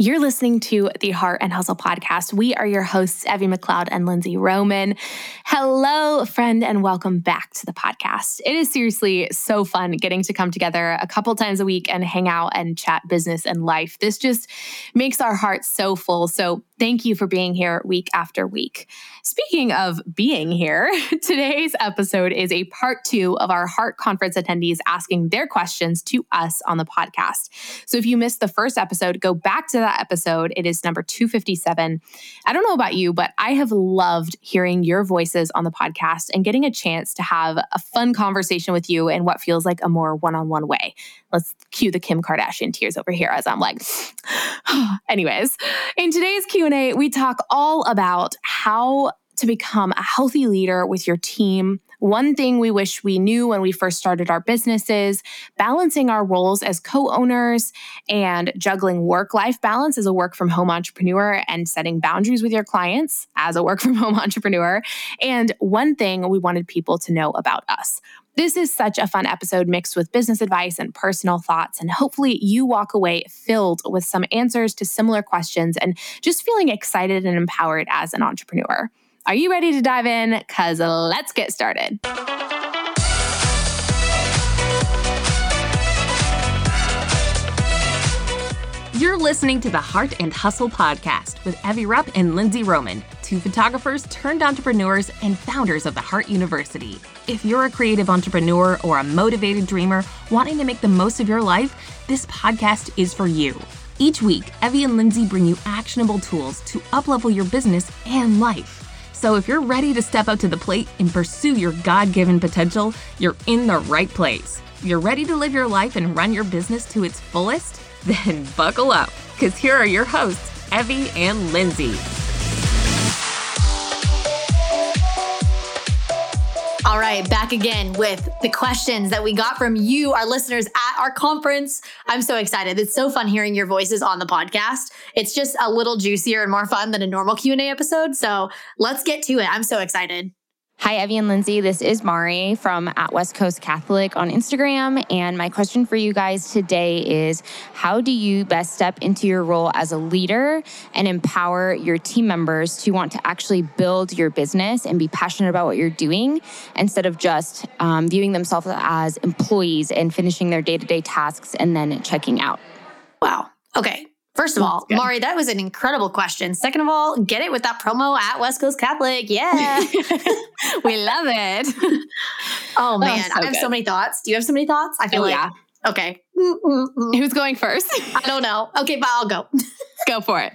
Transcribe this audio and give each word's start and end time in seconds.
You're 0.00 0.20
listening 0.20 0.60
to 0.60 0.90
the 1.00 1.10
Heart 1.10 1.40
and 1.42 1.52
Hustle 1.52 1.74
podcast. 1.74 2.32
We 2.32 2.54
are 2.54 2.64
your 2.64 2.84
hosts, 2.84 3.26
Evie 3.26 3.48
McLeod 3.48 3.88
and 3.90 4.06
Lindsey 4.06 4.36
Roman. 4.36 4.94
Hello, 5.44 6.24
friend, 6.24 6.62
and 6.62 6.84
welcome 6.84 7.18
back 7.18 7.52
to 7.54 7.66
the 7.66 7.72
podcast. 7.72 8.40
It 8.46 8.54
is 8.54 8.72
seriously 8.72 9.26
so 9.32 9.64
fun 9.64 9.90
getting 9.90 10.22
to 10.22 10.32
come 10.32 10.52
together 10.52 10.96
a 11.02 11.08
couple 11.08 11.34
times 11.34 11.58
a 11.58 11.64
week 11.64 11.92
and 11.92 12.04
hang 12.04 12.28
out 12.28 12.52
and 12.54 12.78
chat 12.78 13.02
business 13.08 13.44
and 13.44 13.66
life. 13.66 13.98
This 13.98 14.18
just 14.18 14.48
makes 14.94 15.20
our 15.20 15.34
hearts 15.34 15.66
so 15.66 15.96
full. 15.96 16.28
So, 16.28 16.62
thank 16.78 17.04
you 17.04 17.16
for 17.16 17.26
being 17.26 17.56
here 17.56 17.82
week 17.84 18.08
after 18.14 18.46
week. 18.46 18.88
Speaking 19.24 19.72
of 19.72 20.00
being 20.14 20.52
here, 20.52 20.88
today's 21.10 21.74
episode 21.80 22.30
is 22.30 22.52
a 22.52 22.62
part 22.66 22.98
two 23.04 23.36
of 23.38 23.50
our 23.50 23.66
Heart 23.66 23.96
Conference 23.96 24.36
attendees 24.36 24.78
asking 24.86 25.30
their 25.30 25.48
questions 25.48 26.04
to 26.04 26.24
us 26.30 26.62
on 26.68 26.78
the 26.78 26.84
podcast. 26.84 27.48
So, 27.84 27.96
if 27.96 28.06
you 28.06 28.16
missed 28.16 28.38
the 28.38 28.46
first 28.46 28.78
episode, 28.78 29.20
go 29.20 29.34
back 29.34 29.66
to 29.68 29.78
that 29.78 29.87
episode. 29.98 30.52
It 30.56 30.66
is 30.66 30.84
number 30.84 31.02
257. 31.02 32.00
I 32.46 32.52
don't 32.52 32.62
know 32.62 32.74
about 32.74 32.94
you, 32.94 33.12
but 33.12 33.32
I 33.38 33.54
have 33.54 33.72
loved 33.72 34.36
hearing 34.40 34.84
your 34.84 35.04
voices 35.04 35.50
on 35.54 35.64
the 35.64 35.70
podcast 35.70 36.30
and 36.34 36.44
getting 36.44 36.64
a 36.64 36.70
chance 36.70 37.14
to 37.14 37.22
have 37.22 37.56
a 37.56 37.78
fun 37.78 38.12
conversation 38.14 38.72
with 38.72 38.90
you 38.90 39.08
in 39.08 39.24
what 39.24 39.40
feels 39.40 39.64
like 39.64 39.80
a 39.82 39.88
more 39.88 40.16
one-on-one 40.16 40.66
way. 40.66 40.94
Let's 41.32 41.54
cue 41.70 41.90
the 41.90 42.00
Kim 42.00 42.22
Kardashian 42.22 42.72
tears 42.72 42.96
over 42.96 43.10
here 43.10 43.30
as 43.32 43.46
I'm 43.46 43.60
like 43.60 43.82
anyways, 45.08 45.56
in 45.96 46.10
today's 46.10 46.44
Q&A, 46.46 46.94
we 46.94 47.10
talk 47.10 47.38
all 47.50 47.82
about 47.84 48.34
how 48.42 49.12
to 49.36 49.46
become 49.46 49.92
a 49.92 50.02
healthy 50.02 50.46
leader 50.46 50.84
with 50.86 51.06
your 51.06 51.16
team 51.16 51.80
one 51.98 52.34
thing 52.34 52.58
we 52.58 52.70
wish 52.70 53.02
we 53.02 53.18
knew 53.18 53.48
when 53.48 53.60
we 53.60 53.72
first 53.72 53.98
started 53.98 54.30
our 54.30 54.40
businesses, 54.40 55.22
balancing 55.56 56.10
our 56.10 56.24
roles 56.24 56.62
as 56.62 56.80
co 56.80 57.10
owners 57.10 57.72
and 58.08 58.52
juggling 58.56 59.02
work 59.02 59.34
life 59.34 59.60
balance 59.60 59.98
as 59.98 60.06
a 60.06 60.12
work 60.12 60.34
from 60.34 60.48
home 60.48 60.70
entrepreneur 60.70 61.42
and 61.48 61.68
setting 61.68 62.00
boundaries 62.00 62.42
with 62.42 62.52
your 62.52 62.64
clients 62.64 63.26
as 63.36 63.56
a 63.56 63.62
work 63.62 63.80
from 63.88 63.94
home 63.94 64.14
entrepreneur. 64.14 64.82
And 65.20 65.52
one 65.58 65.96
thing 65.96 66.28
we 66.28 66.38
wanted 66.38 66.68
people 66.68 66.98
to 66.98 67.12
know 67.12 67.30
about 67.30 67.64
us. 67.68 68.00
This 68.36 68.56
is 68.56 68.72
such 68.72 68.98
a 68.98 69.08
fun 69.08 69.26
episode 69.26 69.66
mixed 69.66 69.96
with 69.96 70.12
business 70.12 70.40
advice 70.40 70.78
and 70.78 70.94
personal 70.94 71.38
thoughts. 71.38 71.80
And 71.80 71.90
hopefully, 71.90 72.38
you 72.40 72.64
walk 72.64 72.94
away 72.94 73.24
filled 73.28 73.80
with 73.84 74.04
some 74.04 74.24
answers 74.30 74.74
to 74.74 74.84
similar 74.84 75.22
questions 75.22 75.76
and 75.76 75.98
just 76.22 76.44
feeling 76.44 76.68
excited 76.68 77.26
and 77.26 77.36
empowered 77.36 77.88
as 77.90 78.14
an 78.14 78.22
entrepreneur. 78.22 78.92
Are 79.28 79.34
you 79.34 79.50
ready 79.50 79.72
to 79.72 79.82
dive 79.82 80.06
in? 80.06 80.30
Because 80.38 80.80
let's 80.80 81.32
get 81.32 81.52
started. 81.52 82.00
You're 88.94 89.18
listening 89.18 89.60
to 89.60 89.68
the 89.68 89.76
Heart 89.76 90.18
and 90.18 90.32
Hustle 90.32 90.70
podcast 90.70 91.44
with 91.44 91.62
Evie 91.62 91.84
Rupp 91.84 92.08
and 92.14 92.36
Lindsey 92.36 92.62
Roman, 92.62 93.04
two 93.20 93.38
photographers 93.38 94.04
turned 94.04 94.42
entrepreneurs 94.42 95.10
and 95.20 95.36
founders 95.36 95.84
of 95.84 95.94
the 95.94 96.00
Heart 96.00 96.30
University. 96.30 96.98
If 97.26 97.44
you're 97.44 97.66
a 97.66 97.70
creative 97.70 98.08
entrepreneur 98.08 98.78
or 98.82 98.96
a 98.98 99.04
motivated 99.04 99.66
dreamer 99.66 100.04
wanting 100.30 100.56
to 100.56 100.64
make 100.64 100.80
the 100.80 100.88
most 100.88 101.20
of 101.20 101.28
your 101.28 101.42
life, 101.42 102.06
this 102.06 102.24
podcast 102.24 102.92
is 102.96 103.12
for 103.12 103.26
you. 103.26 103.60
Each 103.98 104.22
week, 104.22 104.50
Evie 104.64 104.84
and 104.84 104.96
Lindsey 104.96 105.26
bring 105.26 105.44
you 105.44 105.58
actionable 105.66 106.18
tools 106.18 106.62
to 106.62 106.78
uplevel 106.94 107.34
your 107.34 107.44
business 107.44 107.92
and 108.06 108.40
life. 108.40 108.87
So 109.18 109.34
if 109.34 109.48
you're 109.48 109.60
ready 109.60 109.92
to 109.94 110.00
step 110.00 110.28
up 110.28 110.38
to 110.38 110.48
the 110.48 110.56
plate 110.56 110.86
and 111.00 111.12
pursue 111.12 111.54
your 111.54 111.72
God 111.82 112.12
given 112.12 112.38
potential, 112.38 112.94
you're 113.18 113.34
in 113.48 113.66
the 113.66 113.78
right 113.80 114.08
place. 114.08 114.62
You're 114.84 115.00
ready 115.00 115.24
to 115.24 115.34
live 115.34 115.52
your 115.52 115.66
life 115.66 115.96
and 115.96 116.16
run 116.16 116.32
your 116.32 116.44
business 116.44 116.86
to 116.92 117.02
its 117.02 117.18
fullest? 117.18 117.80
Then 118.06 118.46
buckle 118.56 118.92
up, 118.92 119.10
because 119.34 119.56
here 119.56 119.74
are 119.74 119.84
your 119.84 120.04
hosts, 120.04 120.72
Evie 120.72 121.10
and 121.16 121.52
Lindsey. 121.52 122.27
All 126.86 126.98
right, 126.98 127.28
back 127.28 127.52
again 127.52 127.92
with 127.94 128.28
the 128.40 128.48
questions 128.48 129.10
that 129.10 129.22
we 129.22 129.34
got 129.34 129.58
from 129.58 129.74
you, 129.74 130.12
our 130.12 130.24
listeners 130.24 130.66
at 130.66 131.00
our 131.00 131.10
conference. 131.10 131.82
I'm 132.06 132.22
so 132.22 132.36
excited. 132.36 132.78
It's 132.78 132.94
so 132.94 133.10
fun 133.10 133.26
hearing 133.26 133.54
your 133.54 133.66
voices 133.66 134.00
on 134.00 134.20
the 134.20 134.26
podcast. 134.26 134.92
It's 135.14 135.34
just 135.34 135.56
a 135.60 135.70
little 135.70 135.96
juicier 135.96 136.42
and 136.42 136.50
more 136.50 136.66
fun 136.66 136.92
than 136.92 137.02
a 137.02 137.06
normal 137.06 137.34
Q&A 137.34 137.68
episode. 137.68 138.14
So 138.14 138.50
let's 138.78 139.02
get 139.02 139.22
to 139.24 139.34
it. 139.34 139.48
I'm 139.52 139.64
so 139.64 139.80
excited. 139.80 140.32
Hi, 140.80 141.02
Evie 141.02 141.16
and 141.16 141.26
Lindsey. 141.26 141.60
This 141.60 141.82
is 141.82 142.04
Mari 142.04 142.54
from 142.54 142.86
at 142.86 143.12
West 143.12 143.34
Coast 143.34 143.60
Catholic 143.60 144.16
on 144.16 144.30
Instagram. 144.30 145.04
And 145.10 145.36
my 145.36 145.48
question 145.48 145.84
for 145.84 145.96
you 145.96 146.12
guys 146.12 146.52
today 146.52 147.00
is 147.28 147.42
How 147.72 148.00
do 148.00 148.12
you 148.12 148.44
best 148.44 148.74
step 148.74 148.96
into 149.00 149.26
your 149.26 149.42
role 149.42 149.72
as 149.74 149.90
a 149.90 149.98
leader 149.98 150.62
and 150.94 151.08
empower 151.08 151.74
your 151.74 151.98
team 151.98 152.28
members 152.28 152.76
to 152.84 152.92
want 152.92 153.10
to 153.12 153.26
actually 153.26 153.62
build 153.62 154.16
your 154.16 154.30
business 154.30 154.86
and 154.86 155.00
be 155.00 155.08
passionate 155.08 155.50
about 155.50 155.66
what 155.66 155.76
you're 155.76 155.90
doing 155.90 156.40
instead 156.76 157.06
of 157.06 157.18
just 157.18 157.66
um, 157.80 158.06
viewing 158.08 158.30
themselves 158.30 158.68
as 158.70 159.16
employees 159.18 159.90
and 159.90 160.14
finishing 160.14 160.48
their 160.48 160.62
day 160.62 160.78
to 160.78 160.86
day 160.86 161.00
tasks 161.00 161.56
and 161.56 161.76
then 161.76 162.00
checking 162.02 162.40
out? 162.40 162.60
Wow. 163.20 163.50
Okay. 163.76 164.07
First 164.38 164.56
of 164.56 164.62
all, 164.62 164.86
Mari, 164.88 165.18
that 165.18 165.34
was 165.34 165.48
an 165.48 165.58
incredible 165.58 166.10
question. 166.10 166.54
Second 166.54 166.82
of 166.82 166.88
all, 166.88 167.20
get 167.20 167.42
it 167.42 167.50
with 167.50 167.64
that 167.64 167.82
promo 167.82 168.16
at 168.16 168.38
West 168.38 168.60
Coast 168.60 168.78
Catholic. 168.78 169.28
Yeah. 169.28 169.80
we 170.84 170.96
love 170.96 171.26
it. 171.26 171.66
oh, 171.76 172.02
oh 172.76 172.98
man. 172.98 173.18
So 173.18 173.32
I 173.34 173.44
have 173.46 173.54
good. 173.54 173.60
so 173.60 173.68
many 173.68 173.82
thoughts. 173.82 174.22
Do 174.22 174.30
you 174.30 174.36
have 174.36 174.44
so 174.44 174.52
many 174.52 174.64
thoughts? 174.64 174.96
I 175.00 175.08
feel 175.08 175.22
oh, 175.22 175.24
like. 175.24 175.32
Yeah. 175.32 175.50
Okay. 175.88 176.22
Mm-mm-mm. 176.38 177.16
Who's 177.16 177.32
going 177.32 177.56
first? 177.56 177.90
I 178.14 178.20
don't 178.26 178.42
know. 178.42 178.70
Okay, 178.78 178.94
but 178.94 179.08
I'll 179.10 179.26
go. 179.26 179.48
go 180.06 180.20
for 180.20 180.40
it. 180.40 180.52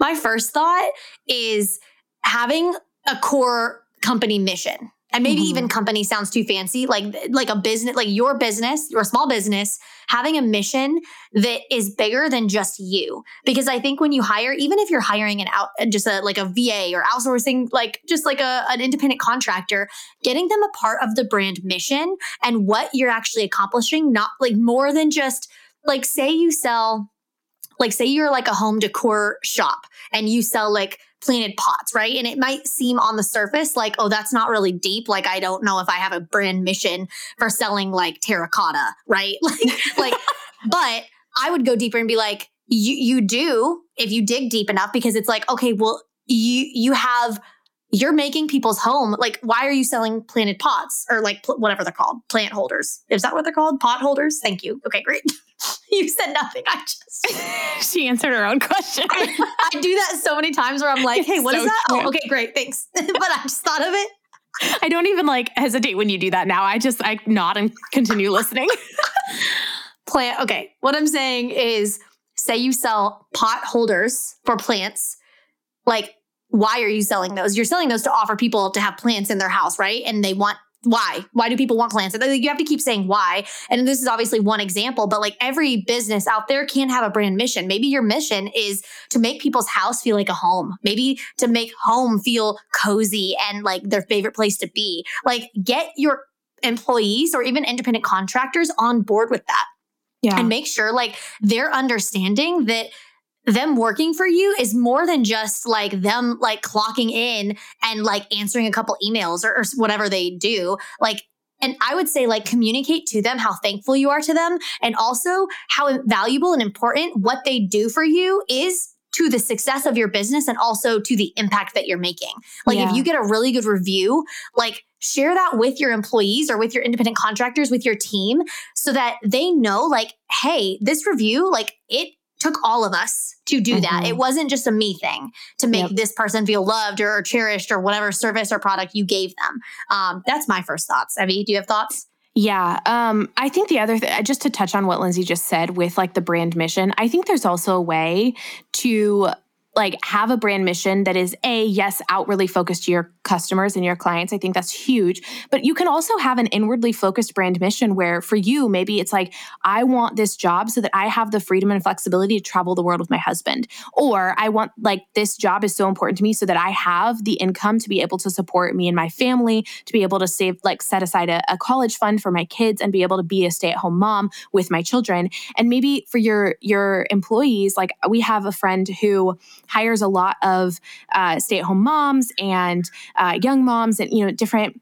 My 0.00 0.16
first 0.16 0.50
thought 0.50 0.90
is 1.28 1.78
having 2.22 2.74
a 3.06 3.14
core 3.14 3.84
company 4.02 4.40
mission 4.40 4.90
and 5.12 5.22
maybe 5.22 5.40
mm-hmm. 5.40 5.50
even 5.50 5.68
company 5.68 6.04
sounds 6.04 6.30
too 6.30 6.44
fancy 6.44 6.86
like 6.86 7.04
like 7.30 7.48
a 7.48 7.56
business 7.56 7.96
like 7.96 8.08
your 8.08 8.36
business 8.38 8.88
your 8.90 9.04
small 9.04 9.28
business 9.28 9.78
having 10.08 10.36
a 10.36 10.42
mission 10.42 11.00
that 11.32 11.60
is 11.70 11.94
bigger 11.94 12.28
than 12.28 12.48
just 12.48 12.78
you 12.78 13.22
because 13.44 13.68
i 13.68 13.78
think 13.78 14.00
when 14.00 14.12
you 14.12 14.22
hire 14.22 14.52
even 14.52 14.78
if 14.78 14.90
you're 14.90 15.00
hiring 15.00 15.40
an 15.40 15.48
out 15.52 15.68
just 15.90 16.06
a 16.06 16.20
like 16.22 16.38
a 16.38 16.44
va 16.44 16.92
or 16.94 17.02
outsourcing 17.04 17.68
like 17.72 18.00
just 18.08 18.24
like 18.24 18.40
a, 18.40 18.64
an 18.70 18.80
independent 18.80 19.20
contractor 19.20 19.88
getting 20.22 20.48
them 20.48 20.62
a 20.62 20.68
part 20.70 20.98
of 21.02 21.14
the 21.14 21.24
brand 21.24 21.60
mission 21.64 22.16
and 22.42 22.66
what 22.66 22.90
you're 22.92 23.10
actually 23.10 23.44
accomplishing 23.44 24.12
not 24.12 24.30
like 24.40 24.56
more 24.56 24.92
than 24.92 25.10
just 25.10 25.50
like 25.84 26.04
say 26.04 26.30
you 26.30 26.50
sell 26.50 27.10
like 27.78 27.92
say 27.92 28.04
you're 28.04 28.30
like 28.30 28.46
a 28.46 28.54
home 28.54 28.78
decor 28.78 29.38
shop 29.42 29.86
and 30.12 30.28
you 30.28 30.42
sell 30.42 30.72
like 30.72 30.98
planted 31.22 31.56
pots, 31.56 31.94
right? 31.94 32.14
And 32.16 32.26
it 32.26 32.38
might 32.38 32.66
seem 32.66 32.98
on 32.98 33.16
the 33.16 33.22
surface 33.22 33.76
like, 33.76 33.94
oh, 33.98 34.08
that's 34.08 34.32
not 34.32 34.48
really 34.48 34.72
deep. 34.72 35.08
Like, 35.08 35.26
I 35.26 35.40
don't 35.40 35.64
know 35.64 35.78
if 35.80 35.88
I 35.88 35.96
have 35.96 36.12
a 36.12 36.20
brand 36.20 36.64
mission 36.64 37.08
for 37.38 37.50
selling 37.50 37.90
like 37.90 38.20
terracotta, 38.20 38.94
right? 39.06 39.36
Like, 39.42 39.98
like, 39.98 40.14
but 40.70 41.04
I 41.36 41.50
would 41.50 41.64
go 41.64 41.76
deeper 41.76 41.98
and 41.98 42.08
be 42.08 42.16
like, 42.16 42.48
you 42.66 42.94
you 42.94 43.20
do 43.20 43.82
if 43.96 44.12
you 44.12 44.24
dig 44.24 44.50
deep 44.50 44.70
enough 44.70 44.92
because 44.92 45.16
it's 45.16 45.28
like, 45.28 45.50
okay, 45.50 45.72
well, 45.72 46.02
you 46.26 46.70
you 46.72 46.92
have 46.92 47.40
you're 47.92 48.12
making 48.12 48.48
people's 48.48 48.78
home 48.78 49.16
like 49.18 49.38
why 49.42 49.66
are 49.66 49.72
you 49.72 49.84
selling 49.84 50.22
planted 50.22 50.58
pots 50.58 51.04
or 51.10 51.20
like 51.20 51.42
pl- 51.42 51.58
whatever 51.58 51.82
they're 51.82 51.92
called 51.92 52.18
plant 52.28 52.52
holders 52.52 53.02
is 53.08 53.22
that 53.22 53.34
what 53.34 53.44
they're 53.44 53.52
called 53.52 53.80
pot 53.80 54.00
holders 54.00 54.38
thank 54.42 54.62
you 54.62 54.80
okay 54.86 55.02
great 55.02 55.22
you 55.92 56.08
said 56.08 56.32
nothing. 56.32 56.62
I 56.66 56.80
just 56.80 57.26
she 57.92 58.08
answered 58.08 58.32
her 58.32 58.44
own 58.44 58.60
question. 58.60 59.06
I, 59.10 59.68
I, 59.74 59.80
do 59.80 59.94
that 59.94 60.20
so 60.22 60.36
many 60.36 60.52
times 60.52 60.82
where 60.82 60.90
i'm 60.90 61.02
like 61.02 61.24
hey 61.26 61.40
what 61.40 61.54
so 61.54 61.60
is 61.60 61.66
that? 61.66 61.84
Oh, 61.90 61.94
true. 61.94 62.04
oh 62.04 62.08
okay 62.08 62.28
great 62.28 62.54
thanks. 62.54 62.88
But 62.94 63.06
i 63.06 63.40
just 63.42 63.62
thought 63.62 63.82
of 63.82 63.92
it. 63.92 64.10
I 64.82 64.88
don't 64.88 65.06
even 65.06 65.26
like 65.26 65.50
hesitate 65.56 65.94
when 65.94 66.08
you 66.08 66.18
do 66.18 66.30
that 66.30 66.46
now. 66.46 66.62
I 66.62 66.78
just 66.78 67.00
i 67.04 67.18
nod 67.26 67.56
and 67.56 67.72
continue 67.92 68.30
listening. 68.30 68.68
Plant 70.06 70.40
okay 70.40 70.72
what 70.80 70.96
i'm 70.96 71.06
saying 71.06 71.50
is 71.50 72.00
say 72.36 72.56
you 72.56 72.72
sell 72.72 73.28
pot 73.34 73.62
holders 73.64 74.36
for 74.44 74.56
plants 74.56 75.16
like 75.86 76.14
why 76.50 76.80
are 76.80 76.88
you 76.88 77.02
selling 77.02 77.36
those? 77.36 77.56
You're 77.56 77.64
selling 77.64 77.88
those 77.88 78.02
to 78.02 78.12
offer 78.12 78.34
people 78.34 78.72
to 78.72 78.80
have 78.80 78.96
plants 78.96 79.30
in 79.30 79.38
their 79.38 79.48
house, 79.48 79.78
right? 79.78 80.02
And 80.04 80.24
they 80.24 80.34
want 80.34 80.58
why? 80.82 81.24
Why 81.32 81.48
do 81.48 81.56
people 81.56 81.76
want 81.76 81.92
plants? 81.92 82.16
You 82.18 82.48
have 82.48 82.58
to 82.58 82.64
keep 82.64 82.80
saying 82.80 83.06
why. 83.06 83.44
And 83.68 83.86
this 83.86 84.00
is 84.00 84.08
obviously 84.08 84.40
one 84.40 84.60
example, 84.60 85.06
but 85.06 85.20
like 85.20 85.36
every 85.40 85.82
business 85.86 86.26
out 86.26 86.48
there 86.48 86.64
can 86.64 86.88
have 86.88 87.04
a 87.04 87.10
brand 87.10 87.36
mission. 87.36 87.66
Maybe 87.66 87.86
your 87.86 88.02
mission 88.02 88.48
is 88.48 88.82
to 89.10 89.18
make 89.18 89.42
people's 89.42 89.68
house 89.68 90.00
feel 90.00 90.16
like 90.16 90.30
a 90.30 90.34
home. 90.34 90.76
Maybe 90.82 91.20
to 91.36 91.48
make 91.48 91.72
home 91.84 92.18
feel 92.18 92.58
cozy 92.72 93.36
and 93.50 93.62
like 93.62 93.82
their 93.82 94.02
favorite 94.02 94.34
place 94.34 94.56
to 94.58 94.70
be. 94.74 95.04
Like 95.24 95.50
get 95.62 95.90
your 95.96 96.22
employees 96.62 97.34
or 97.34 97.42
even 97.42 97.64
independent 97.64 98.04
contractors 98.04 98.70
on 98.78 99.02
board 99.02 99.30
with 99.30 99.46
that. 99.46 99.64
Yeah. 100.22 100.38
And 100.38 100.48
make 100.48 100.66
sure 100.66 100.92
like 100.92 101.16
they're 101.40 101.72
understanding 101.72 102.66
that 102.66 102.86
them 103.46 103.76
working 103.76 104.14
for 104.14 104.26
you 104.26 104.54
is 104.58 104.74
more 104.74 105.06
than 105.06 105.24
just 105.24 105.66
like 105.66 105.92
them 106.02 106.38
like 106.40 106.62
clocking 106.62 107.10
in 107.10 107.56
and 107.82 108.02
like 108.02 108.32
answering 108.36 108.66
a 108.66 108.70
couple 108.70 108.96
emails 109.04 109.44
or, 109.44 109.56
or 109.56 109.64
whatever 109.76 110.08
they 110.08 110.30
do. 110.30 110.76
Like 111.00 111.22
and 111.62 111.76
I 111.80 111.94
would 111.94 112.08
say 112.08 112.26
like 112.26 112.44
communicate 112.44 113.06
to 113.06 113.22
them 113.22 113.38
how 113.38 113.54
thankful 113.54 113.96
you 113.96 114.10
are 114.10 114.20
to 114.20 114.34
them 114.34 114.58
and 114.82 114.96
also 114.96 115.46
how 115.68 116.02
valuable 116.04 116.52
and 116.52 116.62
important 116.62 117.16
what 117.16 117.44
they 117.44 117.60
do 117.60 117.88
for 117.88 118.02
you 118.02 118.42
is 118.48 118.94
to 119.12 119.28
the 119.28 119.38
success 119.38 119.86
of 119.86 119.96
your 119.96 120.08
business 120.08 120.46
and 120.46 120.56
also 120.58 121.00
to 121.00 121.16
the 121.16 121.32
impact 121.36 121.74
that 121.74 121.86
you're 121.86 121.98
making. 121.98 122.32
Like 122.64 122.78
yeah. 122.78 122.88
if 122.88 122.96
you 122.96 123.02
get 123.02 123.16
a 123.16 123.22
really 123.22 123.52
good 123.52 123.64
review, 123.64 124.24
like 124.56 124.84
share 125.00 125.34
that 125.34 125.52
with 125.54 125.80
your 125.80 125.90
employees 125.90 126.50
or 126.50 126.58
with 126.58 126.74
your 126.74 126.84
independent 126.84 127.16
contractors, 127.16 127.70
with 127.70 127.84
your 127.84 127.96
team 127.96 128.42
so 128.76 128.92
that 128.92 129.16
they 129.24 129.50
know 129.50 129.84
like, 129.84 130.14
hey, 130.42 130.78
this 130.80 131.06
review, 131.06 131.50
like 131.50 131.74
it 131.88 132.10
took 132.40 132.56
all 132.64 132.84
of 132.84 132.92
us 132.92 133.34
to 133.46 133.60
do 133.60 133.74
mm-hmm. 133.74 133.82
that. 133.82 134.04
It 134.06 134.16
wasn't 134.16 134.50
just 134.50 134.66
a 134.66 134.72
me 134.72 134.98
thing 134.98 135.30
to 135.58 135.66
make 135.66 135.82
yep. 135.82 135.90
this 135.92 136.12
person 136.12 136.46
feel 136.46 136.64
loved 136.64 137.00
or, 137.00 137.22
cherished 137.22 137.70
or 137.70 137.80
whatever 137.80 138.10
service 138.10 138.50
or 138.50 138.58
product 138.58 138.92
you 138.94 139.04
gave 139.04 139.34
them. 139.36 139.60
Um, 139.90 140.22
that's 140.26 140.48
my 140.48 140.62
first 140.62 140.88
thoughts. 140.88 141.16
Evie, 141.20 141.44
do 141.44 141.52
you 141.52 141.58
have 141.58 141.66
thoughts? 141.66 142.06
Yeah. 142.34 142.78
Um, 142.86 143.28
I 143.36 143.48
think 143.48 143.68
the 143.68 143.80
other 143.80 143.98
thing, 143.98 144.24
just 144.24 144.42
to 144.42 144.50
touch 144.50 144.74
on 144.74 144.86
what 144.86 145.00
Lindsey 145.00 145.24
just 145.24 145.46
said 145.46 145.76
with 145.76 145.98
like 145.98 146.14
the 146.14 146.20
brand 146.20 146.56
mission, 146.56 146.92
I 146.96 147.08
think 147.08 147.26
there's 147.26 147.44
also 147.44 147.76
a 147.76 147.82
way 147.82 148.34
to 148.74 149.30
like 149.76 149.96
have 150.04 150.30
a 150.30 150.36
brand 150.36 150.64
mission 150.64 151.04
that 151.04 151.16
is 151.16 151.36
a 151.44 151.64
yes 151.64 152.02
outwardly 152.08 152.46
focused 152.46 152.84
to 152.84 152.92
your 152.92 153.12
customers 153.22 153.76
and 153.76 153.84
your 153.84 153.96
clients. 153.96 154.32
I 154.32 154.38
think 154.38 154.54
that's 154.54 154.72
huge. 154.72 155.22
But 155.50 155.64
you 155.64 155.74
can 155.74 155.86
also 155.86 156.16
have 156.18 156.38
an 156.38 156.46
inwardly 156.46 156.92
focused 156.92 157.34
brand 157.34 157.60
mission 157.60 157.94
where 157.94 158.20
for 158.20 158.36
you 158.36 158.68
maybe 158.68 159.00
it's 159.00 159.12
like 159.12 159.32
i 159.62 159.84
want 159.84 160.16
this 160.16 160.36
job 160.36 160.70
so 160.70 160.80
that 160.80 160.90
i 160.94 161.06
have 161.06 161.30
the 161.30 161.40
freedom 161.40 161.70
and 161.70 161.82
flexibility 161.82 162.38
to 162.38 162.42
travel 162.42 162.74
the 162.74 162.82
world 162.82 163.00
with 163.00 163.10
my 163.10 163.18
husband. 163.18 163.66
Or 163.92 164.34
i 164.38 164.48
want 164.48 164.72
like 164.80 165.02
this 165.14 165.36
job 165.36 165.64
is 165.64 165.74
so 165.74 165.88
important 165.88 166.18
to 166.18 166.22
me 166.22 166.32
so 166.32 166.46
that 166.46 166.56
i 166.56 166.70
have 166.70 167.24
the 167.24 167.34
income 167.34 167.78
to 167.78 167.88
be 167.88 168.00
able 168.00 168.18
to 168.18 168.30
support 168.30 168.74
me 168.74 168.88
and 168.88 168.96
my 168.96 169.08
family 169.08 169.66
to 169.84 169.92
be 169.92 170.02
able 170.02 170.18
to 170.18 170.26
save 170.26 170.58
like 170.64 170.82
set 170.82 171.02
aside 171.02 171.28
a, 171.28 171.40
a 171.48 171.56
college 171.56 171.96
fund 171.96 172.22
for 172.22 172.30
my 172.30 172.44
kids 172.44 172.80
and 172.80 172.92
be 172.92 173.02
able 173.02 173.16
to 173.16 173.22
be 173.22 173.46
a 173.46 173.50
stay-at-home 173.50 173.98
mom 173.98 174.30
with 174.52 174.70
my 174.70 174.82
children. 174.82 175.28
And 175.56 175.68
maybe 175.68 176.06
for 176.08 176.18
your 176.18 176.56
your 176.60 177.06
employees 177.10 177.76
like 177.76 177.92
we 178.08 178.20
have 178.20 178.46
a 178.46 178.52
friend 178.52 178.88
who 179.00 179.38
hires 179.70 180.02
a 180.02 180.08
lot 180.08 180.36
of 180.42 180.80
uh, 181.14 181.38
stay-at-home 181.38 181.82
moms 181.82 182.32
and 182.38 182.90
uh, 183.16 183.38
young 183.42 183.64
moms 183.64 184.00
and 184.00 184.10
you 184.12 184.24
know 184.24 184.32
different 184.32 184.80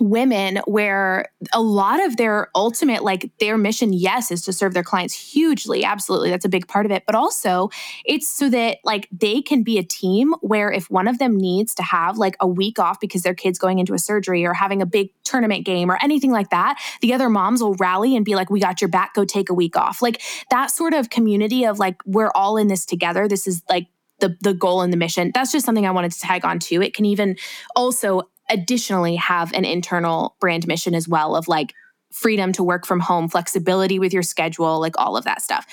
women 0.00 0.58
where 0.66 1.26
a 1.52 1.60
lot 1.60 2.04
of 2.04 2.16
their 2.16 2.48
ultimate 2.54 3.02
like 3.04 3.30
their 3.40 3.58
mission 3.58 3.92
yes 3.92 4.30
is 4.30 4.42
to 4.42 4.52
serve 4.52 4.74
their 4.74 4.82
clients 4.82 5.14
hugely. 5.14 5.84
Absolutely. 5.84 6.30
That's 6.30 6.44
a 6.44 6.48
big 6.48 6.66
part 6.66 6.86
of 6.86 6.92
it. 6.92 7.04
But 7.06 7.14
also 7.14 7.70
it's 8.04 8.28
so 8.28 8.48
that 8.50 8.78
like 8.84 9.08
they 9.12 9.42
can 9.42 9.62
be 9.62 9.78
a 9.78 9.82
team 9.82 10.34
where 10.40 10.70
if 10.70 10.90
one 10.90 11.08
of 11.08 11.18
them 11.18 11.36
needs 11.36 11.74
to 11.74 11.82
have 11.82 12.16
like 12.16 12.36
a 12.40 12.46
week 12.46 12.78
off 12.78 13.00
because 13.00 13.22
their 13.22 13.34
kids 13.34 13.58
going 13.58 13.78
into 13.78 13.94
a 13.94 13.98
surgery 13.98 14.44
or 14.44 14.54
having 14.54 14.80
a 14.80 14.86
big 14.86 15.10
tournament 15.24 15.64
game 15.66 15.90
or 15.90 15.98
anything 16.02 16.30
like 16.30 16.50
that 16.50 16.78
the 17.00 17.12
other 17.12 17.28
moms 17.28 17.62
will 17.62 17.74
rally 17.74 18.16
and 18.16 18.24
be 18.24 18.34
like 18.34 18.50
we 18.50 18.60
got 18.60 18.80
your 18.80 18.88
back. 18.88 19.14
Go 19.14 19.24
take 19.24 19.50
a 19.50 19.54
week 19.54 19.76
off. 19.76 20.00
Like 20.00 20.22
that 20.50 20.70
sort 20.70 20.94
of 20.94 21.10
community 21.10 21.64
of 21.64 21.78
like 21.78 21.96
we're 22.06 22.32
all 22.34 22.56
in 22.56 22.68
this 22.68 22.86
together. 22.86 23.28
This 23.28 23.46
is 23.46 23.62
like 23.68 23.88
the 24.22 24.38
the 24.40 24.54
goal 24.54 24.80
and 24.80 24.92
the 24.92 24.96
mission. 24.96 25.30
That's 25.34 25.52
just 25.52 25.66
something 25.66 25.86
I 25.86 25.90
wanted 25.90 26.12
to 26.12 26.20
tag 26.20 26.46
on 26.46 26.58
to. 26.60 26.80
It 26.80 26.94
can 26.94 27.04
even 27.04 27.36
also 27.76 28.22
additionally 28.48 29.16
have 29.16 29.52
an 29.52 29.66
internal 29.66 30.36
brand 30.40 30.66
mission 30.66 30.94
as 30.94 31.06
well 31.06 31.36
of 31.36 31.48
like 31.48 31.74
freedom 32.12 32.52
to 32.52 32.62
work 32.62 32.86
from 32.86 33.00
home, 33.00 33.28
flexibility 33.28 33.98
with 33.98 34.12
your 34.12 34.22
schedule, 34.22 34.80
like 34.80 34.98
all 34.98 35.16
of 35.16 35.24
that 35.24 35.42
stuff. 35.42 35.66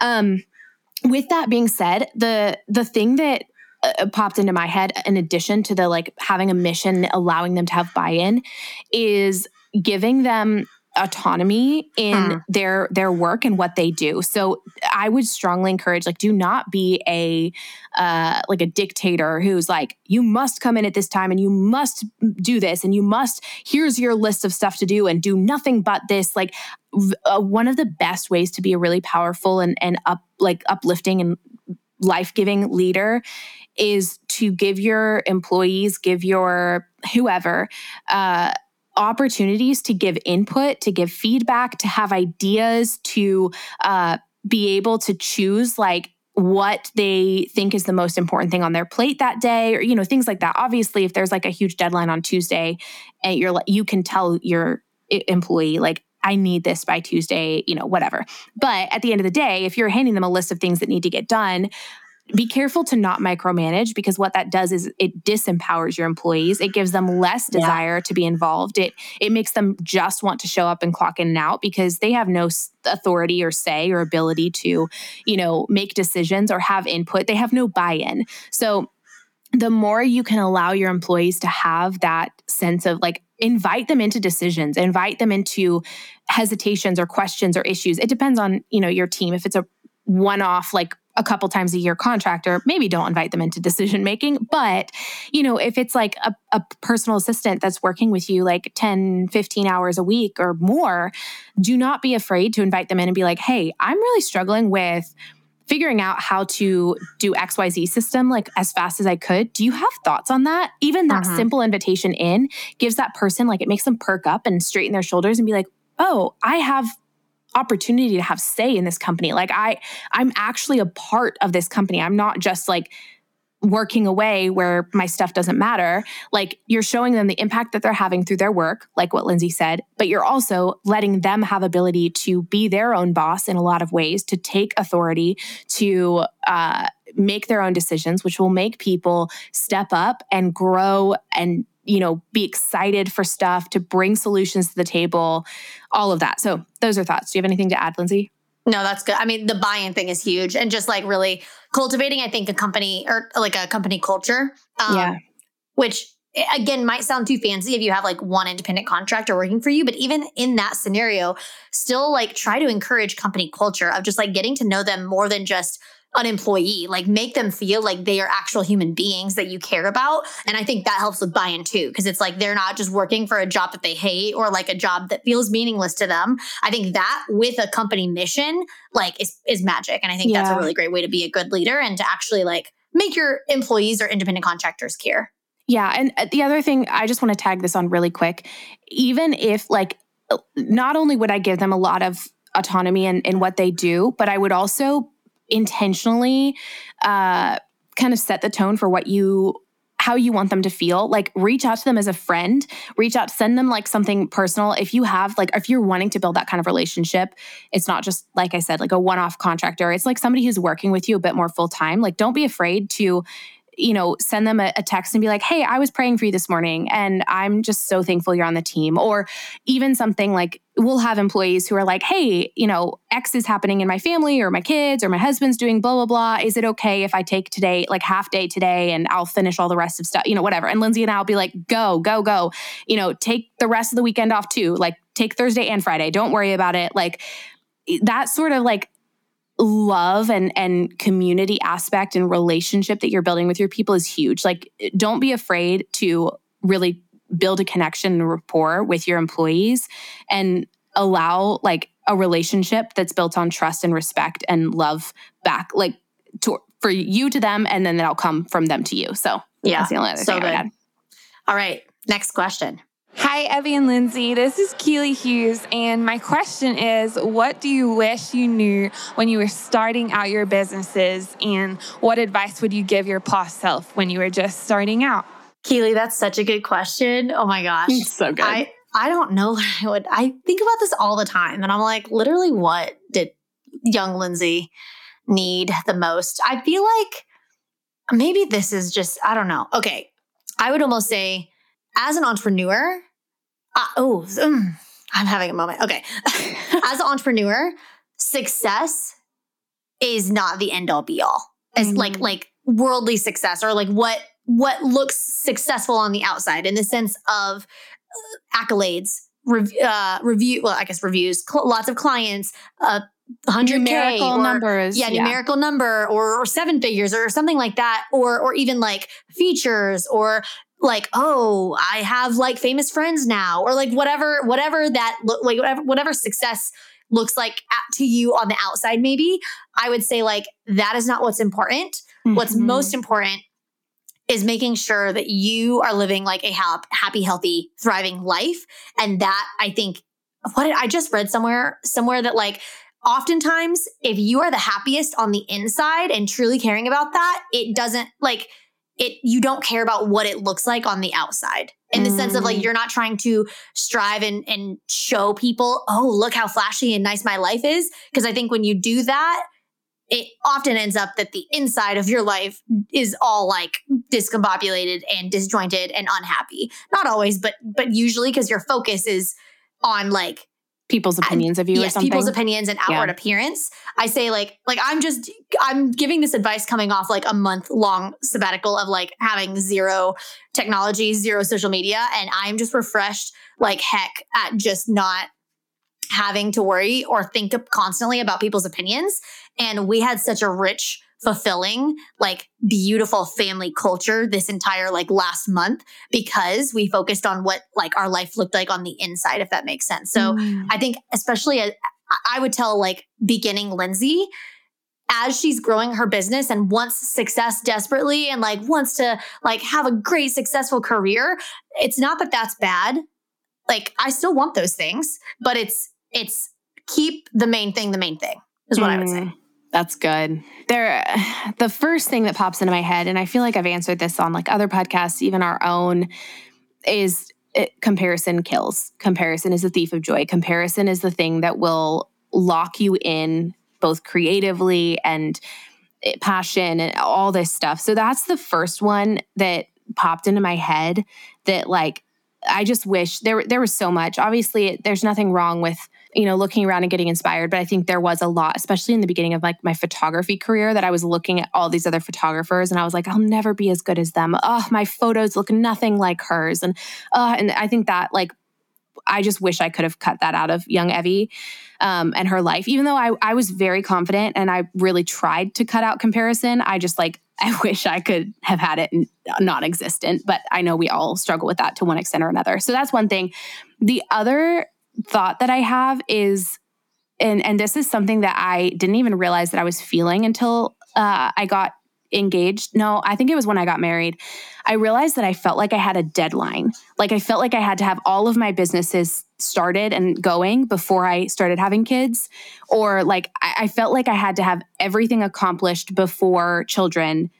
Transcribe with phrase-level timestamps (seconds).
[0.00, 0.42] Um,
[1.04, 3.44] with that being said, the the thing that
[3.82, 7.66] uh, popped into my head in addition to the like having a mission allowing them
[7.66, 8.42] to have buy-in
[8.92, 9.46] is
[9.82, 10.66] giving them
[10.96, 12.36] autonomy in hmm.
[12.48, 14.22] their their work and what they do.
[14.22, 14.62] So
[14.92, 17.52] I would strongly encourage like do not be a
[17.96, 21.50] uh, like a dictator who's like you must come in at this time and you
[21.50, 22.04] must
[22.36, 25.82] do this and you must here's your list of stuff to do and do nothing
[25.82, 26.54] but this like
[27.24, 30.62] uh, one of the best ways to be a really powerful and and up like
[30.68, 31.38] uplifting and
[32.00, 33.22] life-giving leader
[33.76, 37.68] is to give your employees give your whoever
[38.08, 38.52] uh
[38.96, 43.50] opportunities to give input, to give feedback, to have ideas, to
[43.82, 48.72] uh, be able to choose like what they think is the most important thing on
[48.72, 51.50] their plate that day or you know things like that obviously if there's like a
[51.50, 52.76] huge deadline on tuesday
[53.24, 57.76] and you're like you can tell your employee like I need this by Tuesday, you
[57.76, 58.24] know, whatever.
[58.56, 60.80] But at the end of the day, if you're handing them a list of things
[60.80, 61.70] that need to get done,
[62.34, 66.60] be careful to not micromanage because what that does is it disempowers your employees.
[66.60, 68.00] It gives them less desire yeah.
[68.00, 68.78] to be involved.
[68.78, 71.98] It it makes them just want to show up and clock in and out because
[71.98, 72.48] they have no
[72.84, 74.88] authority or say or ability to,
[75.24, 77.28] you know, make decisions or have input.
[77.28, 78.24] They have no buy-in.
[78.50, 78.90] So
[79.52, 84.00] the more you can allow your employees to have that sense of like invite them
[84.00, 85.82] into decisions invite them into
[86.28, 89.64] hesitations or questions or issues it depends on you know your team if it's a
[90.04, 94.04] one off like a couple times a year contractor, maybe don't invite them into decision
[94.04, 94.46] making.
[94.50, 94.90] But,
[95.32, 99.28] you know, if it's like a, a, personal assistant that's working with you like 10,
[99.28, 101.12] 15 hours a week or more,
[101.60, 104.70] do not be afraid to invite them in and be like, hey, I'm really struggling
[104.70, 105.14] with
[105.66, 109.52] figuring out how to do XYZ system like as fast as I could.
[109.52, 110.72] Do you have thoughts on that?
[110.80, 111.36] Even that uh-huh.
[111.36, 112.48] simple invitation in
[112.78, 115.52] gives that person like it makes them perk up and straighten their shoulders and be
[115.52, 115.66] like,
[115.98, 116.86] oh, I have
[117.56, 119.32] opportunity to have say in this company.
[119.32, 119.78] Like I
[120.12, 122.00] I'm actually a part of this company.
[122.00, 122.92] I'm not just like
[123.62, 126.04] working away where my stuff doesn't matter.
[126.32, 129.50] Like you're showing them the impact that they're having through their work, like what Lindsey
[129.50, 133.62] said, but you're also letting them have ability to be their own boss in a
[133.62, 135.36] lot of ways, to take authority,
[135.68, 141.64] to uh, make their own decisions, which will make people step up and grow and
[141.86, 145.46] you know, be excited for stuff, to bring solutions to the table,
[145.92, 146.40] all of that.
[146.40, 147.32] So those are thoughts.
[147.32, 148.30] Do you have anything to add, Lindsey?
[148.66, 149.14] No, that's good.
[149.14, 152.54] I mean, the buy-in thing is huge, and just like really cultivating, I think, a
[152.54, 154.52] company or like a company culture.
[154.80, 155.16] Um, yeah.
[155.76, 156.06] Which
[156.54, 159.84] again might sound too fancy if you have like one independent contractor working for you,
[159.84, 161.36] but even in that scenario,
[161.72, 165.28] still like try to encourage company culture of just like getting to know them more
[165.28, 165.80] than just
[166.14, 169.86] an employee, like make them feel like they are actual human beings that you care
[169.86, 170.24] about.
[170.46, 172.90] And I think that helps with buy in too, because it's like they're not just
[172.90, 176.06] working for a job that they hate or like a job that feels meaningless to
[176.06, 176.38] them.
[176.62, 180.00] I think that with a company mission, like is, is magic.
[180.02, 180.42] And I think yeah.
[180.42, 183.14] that's a really great way to be a good leader and to actually like make
[183.14, 185.32] your employees or independent contractors care.
[185.68, 185.92] Yeah.
[185.94, 188.48] And uh, the other thing, I just want to tag this on really quick.
[188.88, 189.98] Even if, like,
[190.56, 194.14] not only would I give them a lot of autonomy in, in what they do,
[194.16, 195.10] but I would also
[195.48, 196.56] intentionally
[197.02, 197.58] uh,
[197.96, 199.54] kind of set the tone for what you
[199.98, 201.08] how you want them to feel.
[201.08, 202.64] Like reach out to them as a friend.
[202.96, 204.72] Reach out send them like something personal.
[204.72, 207.34] If you have like if you're wanting to build that kind of relationship
[207.72, 209.90] it's not just like i said like a one-off contractor.
[209.92, 212.44] It's like somebody who's working with you a bit more full time like don't be
[212.44, 213.24] afraid to
[213.76, 216.24] you know, send them a, a, text and be like, hey, I was praying for
[216.24, 218.98] you this morning and I'm just so thankful you're on the team.
[218.98, 219.26] Or
[219.66, 223.80] even something like, we'll have employees who are like, hey, you know, X is happening
[223.80, 226.38] in my family or my kids or my husband's doing blah, blah, blah.
[226.44, 229.68] Is it okay if I take today, like half day today and I'll finish all
[229.68, 230.68] the rest of stuff, you know, whatever.
[230.68, 232.52] And Lindsey and I'll be like, go, go, go,
[232.86, 234.74] you know, take the rest of the weekend off too.
[234.74, 236.10] Like take Thursday and Friday.
[236.10, 236.94] Don't worry about it.
[236.94, 237.20] Like,
[238.02, 238.88] that sort of like
[239.58, 244.44] love and and community aspect and relationship that you're building with your people is huge.
[244.44, 246.32] Like don't be afraid to
[246.62, 247.02] really
[247.36, 249.88] build a connection and rapport with your employees
[250.30, 255.96] and allow like a relationship that's built on trust and respect and love back like
[256.42, 259.14] to for you to them and then that'll come from them to you.
[259.14, 260.70] So yeah, that's the only other so thing good.
[261.48, 262.80] All right, next question.
[263.18, 264.34] Hi, Evie and Lindsey.
[264.34, 269.28] This is Keely Hughes, and my question is What do you wish you knew when
[269.28, 273.96] you were starting out your businesses, and what advice would you give your past self
[273.96, 275.24] when you were just starting out?
[275.64, 277.32] Keely, that's such a good question.
[277.32, 277.90] Oh my gosh.
[278.04, 278.44] So good.
[278.44, 280.06] I, I don't know what I would.
[280.10, 283.30] I think about this all the time, and I'm like, literally, what did
[283.82, 284.70] young Lindsey
[285.26, 286.40] need the most?
[286.46, 287.24] I feel like
[288.12, 289.66] maybe this is just, I don't know.
[289.72, 290.10] Okay.
[290.58, 291.50] I would almost say,
[291.96, 293.00] as an entrepreneur,
[293.74, 294.72] uh, oh, mm,
[295.12, 295.80] I'm having a moment.
[295.82, 296.02] Okay.
[296.84, 297.72] As an entrepreneur,
[298.16, 299.14] success
[300.00, 301.46] is not the end all be all.
[301.76, 301.98] It's mm-hmm.
[301.98, 306.84] like like worldly success or like what what looks successful on the outside in the
[306.84, 309.10] sense of uh, accolades,
[309.44, 310.62] rev- uh, review.
[310.62, 313.00] Well, I guess reviews, cl- lots of clients, uh,
[313.44, 317.74] 100 numerical or, numbers yeah, yeah, numerical number or, or seven figures or something like
[317.74, 320.44] that or or even like features or
[320.80, 325.58] like oh i have like famous friends now or like whatever whatever that look like
[325.58, 326.70] whatever whatever success
[327.10, 329.38] looks like at, to you on the outside maybe
[329.76, 332.34] i would say like that is not what's important mm-hmm.
[332.34, 333.40] what's most important
[334.28, 336.52] is making sure that you are living like a
[336.90, 338.66] happy healthy thriving life
[338.98, 340.02] and that i think
[340.54, 342.60] what did, i just read somewhere somewhere that like
[343.04, 347.74] oftentimes if you are the happiest on the inside and truly caring about that it
[347.74, 348.48] doesn't like
[348.98, 352.16] it you don't care about what it looks like on the outside in the mm.
[352.16, 352.62] sense of like mm.
[352.62, 357.24] you're not trying to strive and and show people oh look how flashy and nice
[357.24, 359.46] my life is because i think when you do that
[360.08, 362.62] it often ends up that the inside of your life
[362.92, 363.78] is all like
[364.12, 369.34] discombobulated and disjointed and unhappy not always but but usually because your focus is
[369.82, 370.46] on like
[370.88, 373.12] people's opinions of you yes, people's opinions and outward yeah.
[373.12, 373.70] appearance.
[373.98, 377.70] I say like like I'm just I'm giving this advice coming off like a month
[377.70, 380.14] long sabbatical of like having zero
[380.54, 385.28] technology, zero social media and I'm just refreshed like heck at just not
[386.10, 389.20] having to worry or think constantly about people's opinions
[389.58, 395.48] and we had such a rich fulfilling, like beautiful family culture this entire like last
[395.48, 399.50] month because we focused on what like our life looked like on the inside, if
[399.50, 400.12] that makes sense.
[400.12, 400.66] So mm.
[400.70, 401.70] I think, especially, uh,
[402.30, 404.26] I would tell like beginning Lindsey,
[405.10, 409.86] as she's growing her business and wants success desperately and like wants to like have
[409.86, 411.38] a great successful career
[411.80, 412.98] it's not that that's bad
[413.68, 416.50] like i still want those things but it's it's
[416.88, 418.94] keep the main thing the main thing is what mm.
[418.94, 419.32] i would say mm.
[419.76, 420.42] That's good.
[420.68, 421.04] There,
[421.58, 424.18] the first thing that pops into my head, and I feel like I've answered this
[424.18, 426.08] on like other podcasts, even our own,
[426.86, 428.92] is it, comparison kills.
[428.98, 430.24] Comparison is the thief of joy.
[430.24, 435.38] Comparison is the thing that will lock you in both creatively and
[436.04, 437.78] eh, passion and all this stuff.
[437.78, 441.04] So that's the first one that popped into my head
[441.44, 442.02] that like
[442.48, 444.18] I just wish there there was so much.
[444.18, 445.78] Obviously, there's nothing wrong with
[446.14, 447.50] you know, looking around and getting inspired.
[447.50, 450.36] But I think there was a lot, especially in the beginning of like my photography
[450.36, 453.18] career, that I was looking at all these other photographers and I was like, I'll
[453.18, 454.34] never be as good as them.
[454.42, 456.62] Oh, my photos look nothing like hers.
[456.62, 456.76] And
[457.12, 458.32] uh, and I think that like
[459.06, 461.30] I just wish I could have cut that out of young Evie
[461.80, 462.68] um, and her life.
[462.68, 466.60] Even though I, I was very confident and I really tried to cut out comparison,
[466.60, 468.90] I just like, I wish I could have had it
[469.40, 470.22] non existent.
[470.24, 472.58] But I know we all struggle with that to one extent or another.
[472.58, 473.32] So that's one thing.
[473.80, 474.66] The other
[475.04, 476.58] thought that I have is,
[477.20, 480.76] and and this is something that I didn't even realize that I was feeling until
[480.94, 481.72] uh, I got
[482.12, 482.74] engaged.
[482.74, 484.18] No, I think it was when I got married.
[484.64, 486.72] I realized that I felt like I had a deadline.
[486.98, 490.66] Like I felt like I had to have all of my businesses started and going
[490.66, 492.28] before I started having kids.
[492.68, 497.30] Or like I, I felt like I had to have everything accomplished before children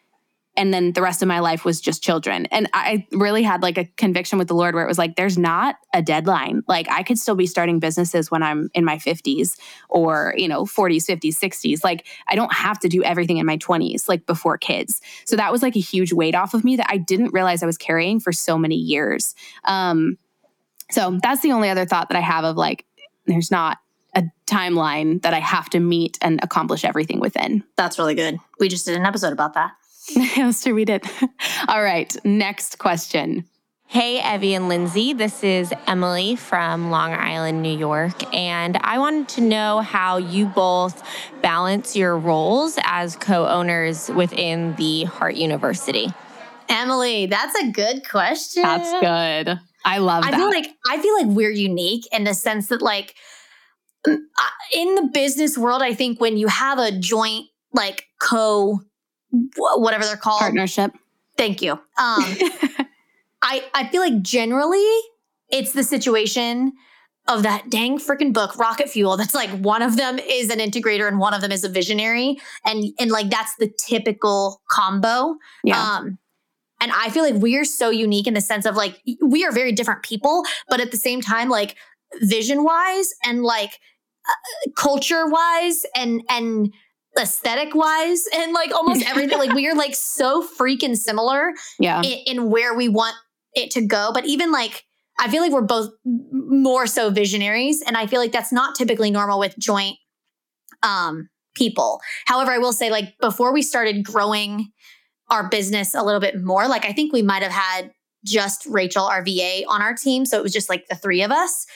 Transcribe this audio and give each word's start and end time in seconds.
and 0.57 0.73
then 0.73 0.93
the 0.93 1.03
rest 1.03 1.23
of 1.23 1.29
my 1.29 1.41
life 1.41 1.65
was 1.65 1.81
just 1.81 2.03
children. 2.03 2.47
And 2.47 2.69
I 2.73 3.07
really 3.13 3.43
had 3.43 3.63
like 3.63 3.77
a 3.77 3.85
conviction 3.97 4.39
with 4.39 4.49
the 4.49 4.55
Lord 4.55 4.75
where 4.75 4.85
it 4.85 4.89
was 4.89 4.99
like, 4.99 5.17
there's 5.17 5.37
not 5.37 5.77
a 5.93 6.03
deadline. 6.03 6.63
Like 6.67 6.89
I 6.91 7.03
could 7.03 7.19
still 7.19 7.35
be 7.35 7.47
starting 7.47 7.79
businesses 7.79 8.31
when 8.31 8.43
I'm 8.43 8.71
in 8.75 8.85
my 8.85 8.97
50s 8.97 9.59
or, 9.89 10.35
you 10.37 10.49
know, 10.49 10.65
40s, 10.65 11.07
50s, 11.07 11.35
60s. 11.39 11.85
Like 11.85 12.07
I 12.29 12.35
don't 12.35 12.53
have 12.53 12.79
to 12.81 12.89
do 12.89 13.03
everything 13.03 13.37
in 13.37 13.47
my 13.47 13.59
20s, 13.59 14.09
like 14.09 14.27
before 14.27 14.57
kids. 14.57 15.01
So 15.27 15.37
that 15.37 15.53
was 15.53 15.63
like 15.63 15.77
a 15.77 15.81
huge 15.81 16.13
weight 16.13 16.35
off 16.35 16.55
of 16.55 16.65
me 16.65 16.77
that 16.77 16.87
I 16.89 16.97
didn't 16.97 17.35
realize 17.35 17.63
I 17.63 17.67
was 17.67 17.79
carrying 17.79 18.19
for 18.19 18.33
so 18.33 18.57
many 18.57 18.77
years. 18.77 19.35
Um, 19.65 20.17
so 20.91 21.19
that's 21.23 21.43
the 21.43 21.53
only 21.53 21.69
other 21.69 21.85
thought 21.85 22.09
that 22.09 22.17
I 22.17 22.21
have 22.21 22.45
of 22.45 22.57
like, 22.57 22.87
there's 23.27 23.51
not 23.51 23.79
a 24.15 24.25
timeline 24.47 25.21
that 25.23 25.35
I 25.35 25.41
have 25.41 25.69
to 25.71 25.81
meet 25.81 26.17
and 26.23 26.41
accomplish 26.43 26.85
everything 26.85 27.21
within. 27.21 27.63
That's 27.77 27.99
really 27.99 28.15
good. 28.15 28.39
We 28.59 28.69
just 28.69 28.87
did 28.87 28.97
an 28.97 29.05
episode 29.05 29.33
about 29.33 29.55
that. 29.55 29.73
Yes, 30.09 30.63
true, 30.63 30.75
we 30.75 30.85
did. 30.85 31.05
All 31.69 31.83
right, 31.83 32.15
next 32.25 32.79
question. 32.79 33.45
Hey, 33.89 34.21
Evie 34.35 34.55
and 34.55 34.69
Lindsey. 34.69 35.13
This 35.13 35.45
is 35.45 35.73
Emily 35.87 36.35
from 36.35 36.91
Long 36.91 37.13
Island, 37.13 37.63
New 37.63 37.77
York. 37.77 38.35
And 38.35 38.77
I 38.81 38.99
wanted 38.99 39.29
to 39.31 39.41
know 39.43 39.81
how 39.81 40.17
you 40.17 40.47
both 40.47 41.03
balance 41.41 41.95
your 41.95 42.19
roles 42.19 42.79
as 42.83 43.15
co 43.15 43.47
owners 43.47 44.09
within 44.11 44.75
the 44.75 45.05
Heart 45.05 45.37
University. 45.37 46.09
Emily, 46.69 47.27
that's 47.27 47.55
a 47.61 47.71
good 47.71 48.09
question. 48.09 48.63
That's 48.63 48.91
good. 49.01 49.61
I 49.85 49.99
love 49.99 50.25
I 50.25 50.33
that. 50.33 50.37
feel 50.37 50.51
like 50.51 50.67
I 50.89 51.01
feel 51.01 51.15
like 51.15 51.37
we're 51.37 51.51
unique 51.51 52.09
in 52.13 52.25
the 52.25 52.35
sense 52.35 52.69
that 52.69 52.83
like 52.83 53.15
uh, 54.07 54.17
in 54.75 54.97
the 54.97 55.09
business 55.15 55.57
world, 55.57 55.81
I 55.81 55.95
think 55.95 56.21
when 56.21 56.37
you 56.37 56.49
have 56.49 56.81
a 56.81 56.91
joint 56.91 57.47
like 57.73 58.05
co 58.21 58.81
whatever 59.57 60.05
they're 60.05 60.17
called 60.17 60.41
partnership. 60.41 60.93
Thank 61.37 61.63
you. 61.63 61.73
Um, 61.73 61.81
I 63.43 63.65
I 63.75 63.89
feel 63.91 64.01
like 64.01 64.23
generally 64.23 64.87
it's 65.51 65.73
the 65.73 65.83
situation 65.85 66.73
of 67.29 67.43
that 67.43 67.69
dang 67.71 67.99
freaking 67.99 68.33
book 68.33 68.57
rocket 68.57 68.89
fuel 68.89 69.17
that's 69.17 69.35
like 69.35 69.51
one 69.51 69.83
of 69.83 69.97
them 69.97 70.19
is 70.19 70.49
an 70.49 70.59
integrator 70.61 71.09
and 71.09 71.19
one 71.19 71.35
of 71.35 71.41
them 71.41 71.51
is 71.53 71.65
a 71.65 71.69
visionary 71.69 72.37
and 72.65 72.85
and 73.01 73.11
like 73.11 73.29
that's 73.31 73.55
the 73.57 73.69
typical 73.79 74.63
combo 74.71 75.35
Yeah. 75.65 75.81
um 75.97 76.19
and 76.81 76.93
i 76.95 77.11
feel 77.11 77.25
like 77.25 77.35
we're 77.35 77.65
so 77.65 77.91
unique 77.91 78.29
in 78.29 78.35
the 78.35 78.41
sense 78.41 78.65
of 78.65 78.77
like 78.77 79.03
we 79.21 79.45
are 79.45 79.51
very 79.51 79.73
different 79.73 80.05
people 80.05 80.45
but 80.69 80.81
at 80.81 80.93
the 80.93 80.97
same 80.97 81.21
time 81.21 81.49
like 81.49 81.75
vision 82.23 82.63
wise 82.63 83.13
and 83.25 83.43
like 83.43 83.81
uh, 84.29 84.71
culture 84.77 85.27
wise 85.27 85.85
and 85.97 86.23
and 86.29 86.73
aesthetic 87.19 87.75
wise 87.75 88.25
and 88.35 88.53
like 88.53 88.75
almost 88.75 89.05
everything 89.09 89.39
like 89.39 89.53
we 89.53 89.67
are 89.69 89.75
like 89.75 89.95
so 89.95 90.47
freaking 90.47 90.97
similar 90.97 91.53
yeah. 91.79 92.03
in, 92.03 92.19
in 92.27 92.51
where 92.51 92.75
we 92.75 92.89
want 92.89 93.17
it 93.55 93.71
to 93.73 93.81
go. 93.81 94.11
But 94.13 94.27
even 94.27 94.53
like, 94.53 94.85
I 95.19 95.29
feel 95.29 95.43
like 95.43 95.53
we're 95.53 95.63
both 95.63 95.91
more 96.05 96.87
so 96.87 97.11
visionaries. 97.11 97.83
And 97.87 97.97
I 97.97 98.07
feel 98.07 98.21
like 98.21 98.33
that's 98.33 98.53
not 98.53 98.75
typically 98.75 99.11
normal 99.11 99.39
with 99.39 99.57
joint 99.59 99.97
um, 100.83 101.29
people. 101.55 102.01
However, 102.27 102.53
I 102.53 102.59
will 102.59 102.73
say, 102.73 102.91
like, 102.91 103.15
before 103.21 103.53
we 103.53 103.63
started 103.63 104.05
growing 104.05 104.69
our 105.31 105.49
business 105.49 105.95
a 105.95 106.03
little 106.03 106.21
bit 106.21 106.43
more, 106.43 106.69
like, 106.69 106.85
I 106.85 106.93
think 106.93 107.13
we 107.13 107.23
might 107.23 107.43
have 107.43 107.53
had 107.53 107.93
just 108.25 108.67
Rachel, 108.67 109.05
our 109.05 109.25
VA, 109.25 109.63
on 109.69 109.81
our 109.81 109.95
team. 109.95 110.27
So 110.27 110.37
it 110.37 110.43
was 110.43 110.53
just 110.53 110.69
like 110.69 110.87
the 110.89 110.97
three 110.97 111.23
of 111.23 111.31
us. 111.31 111.67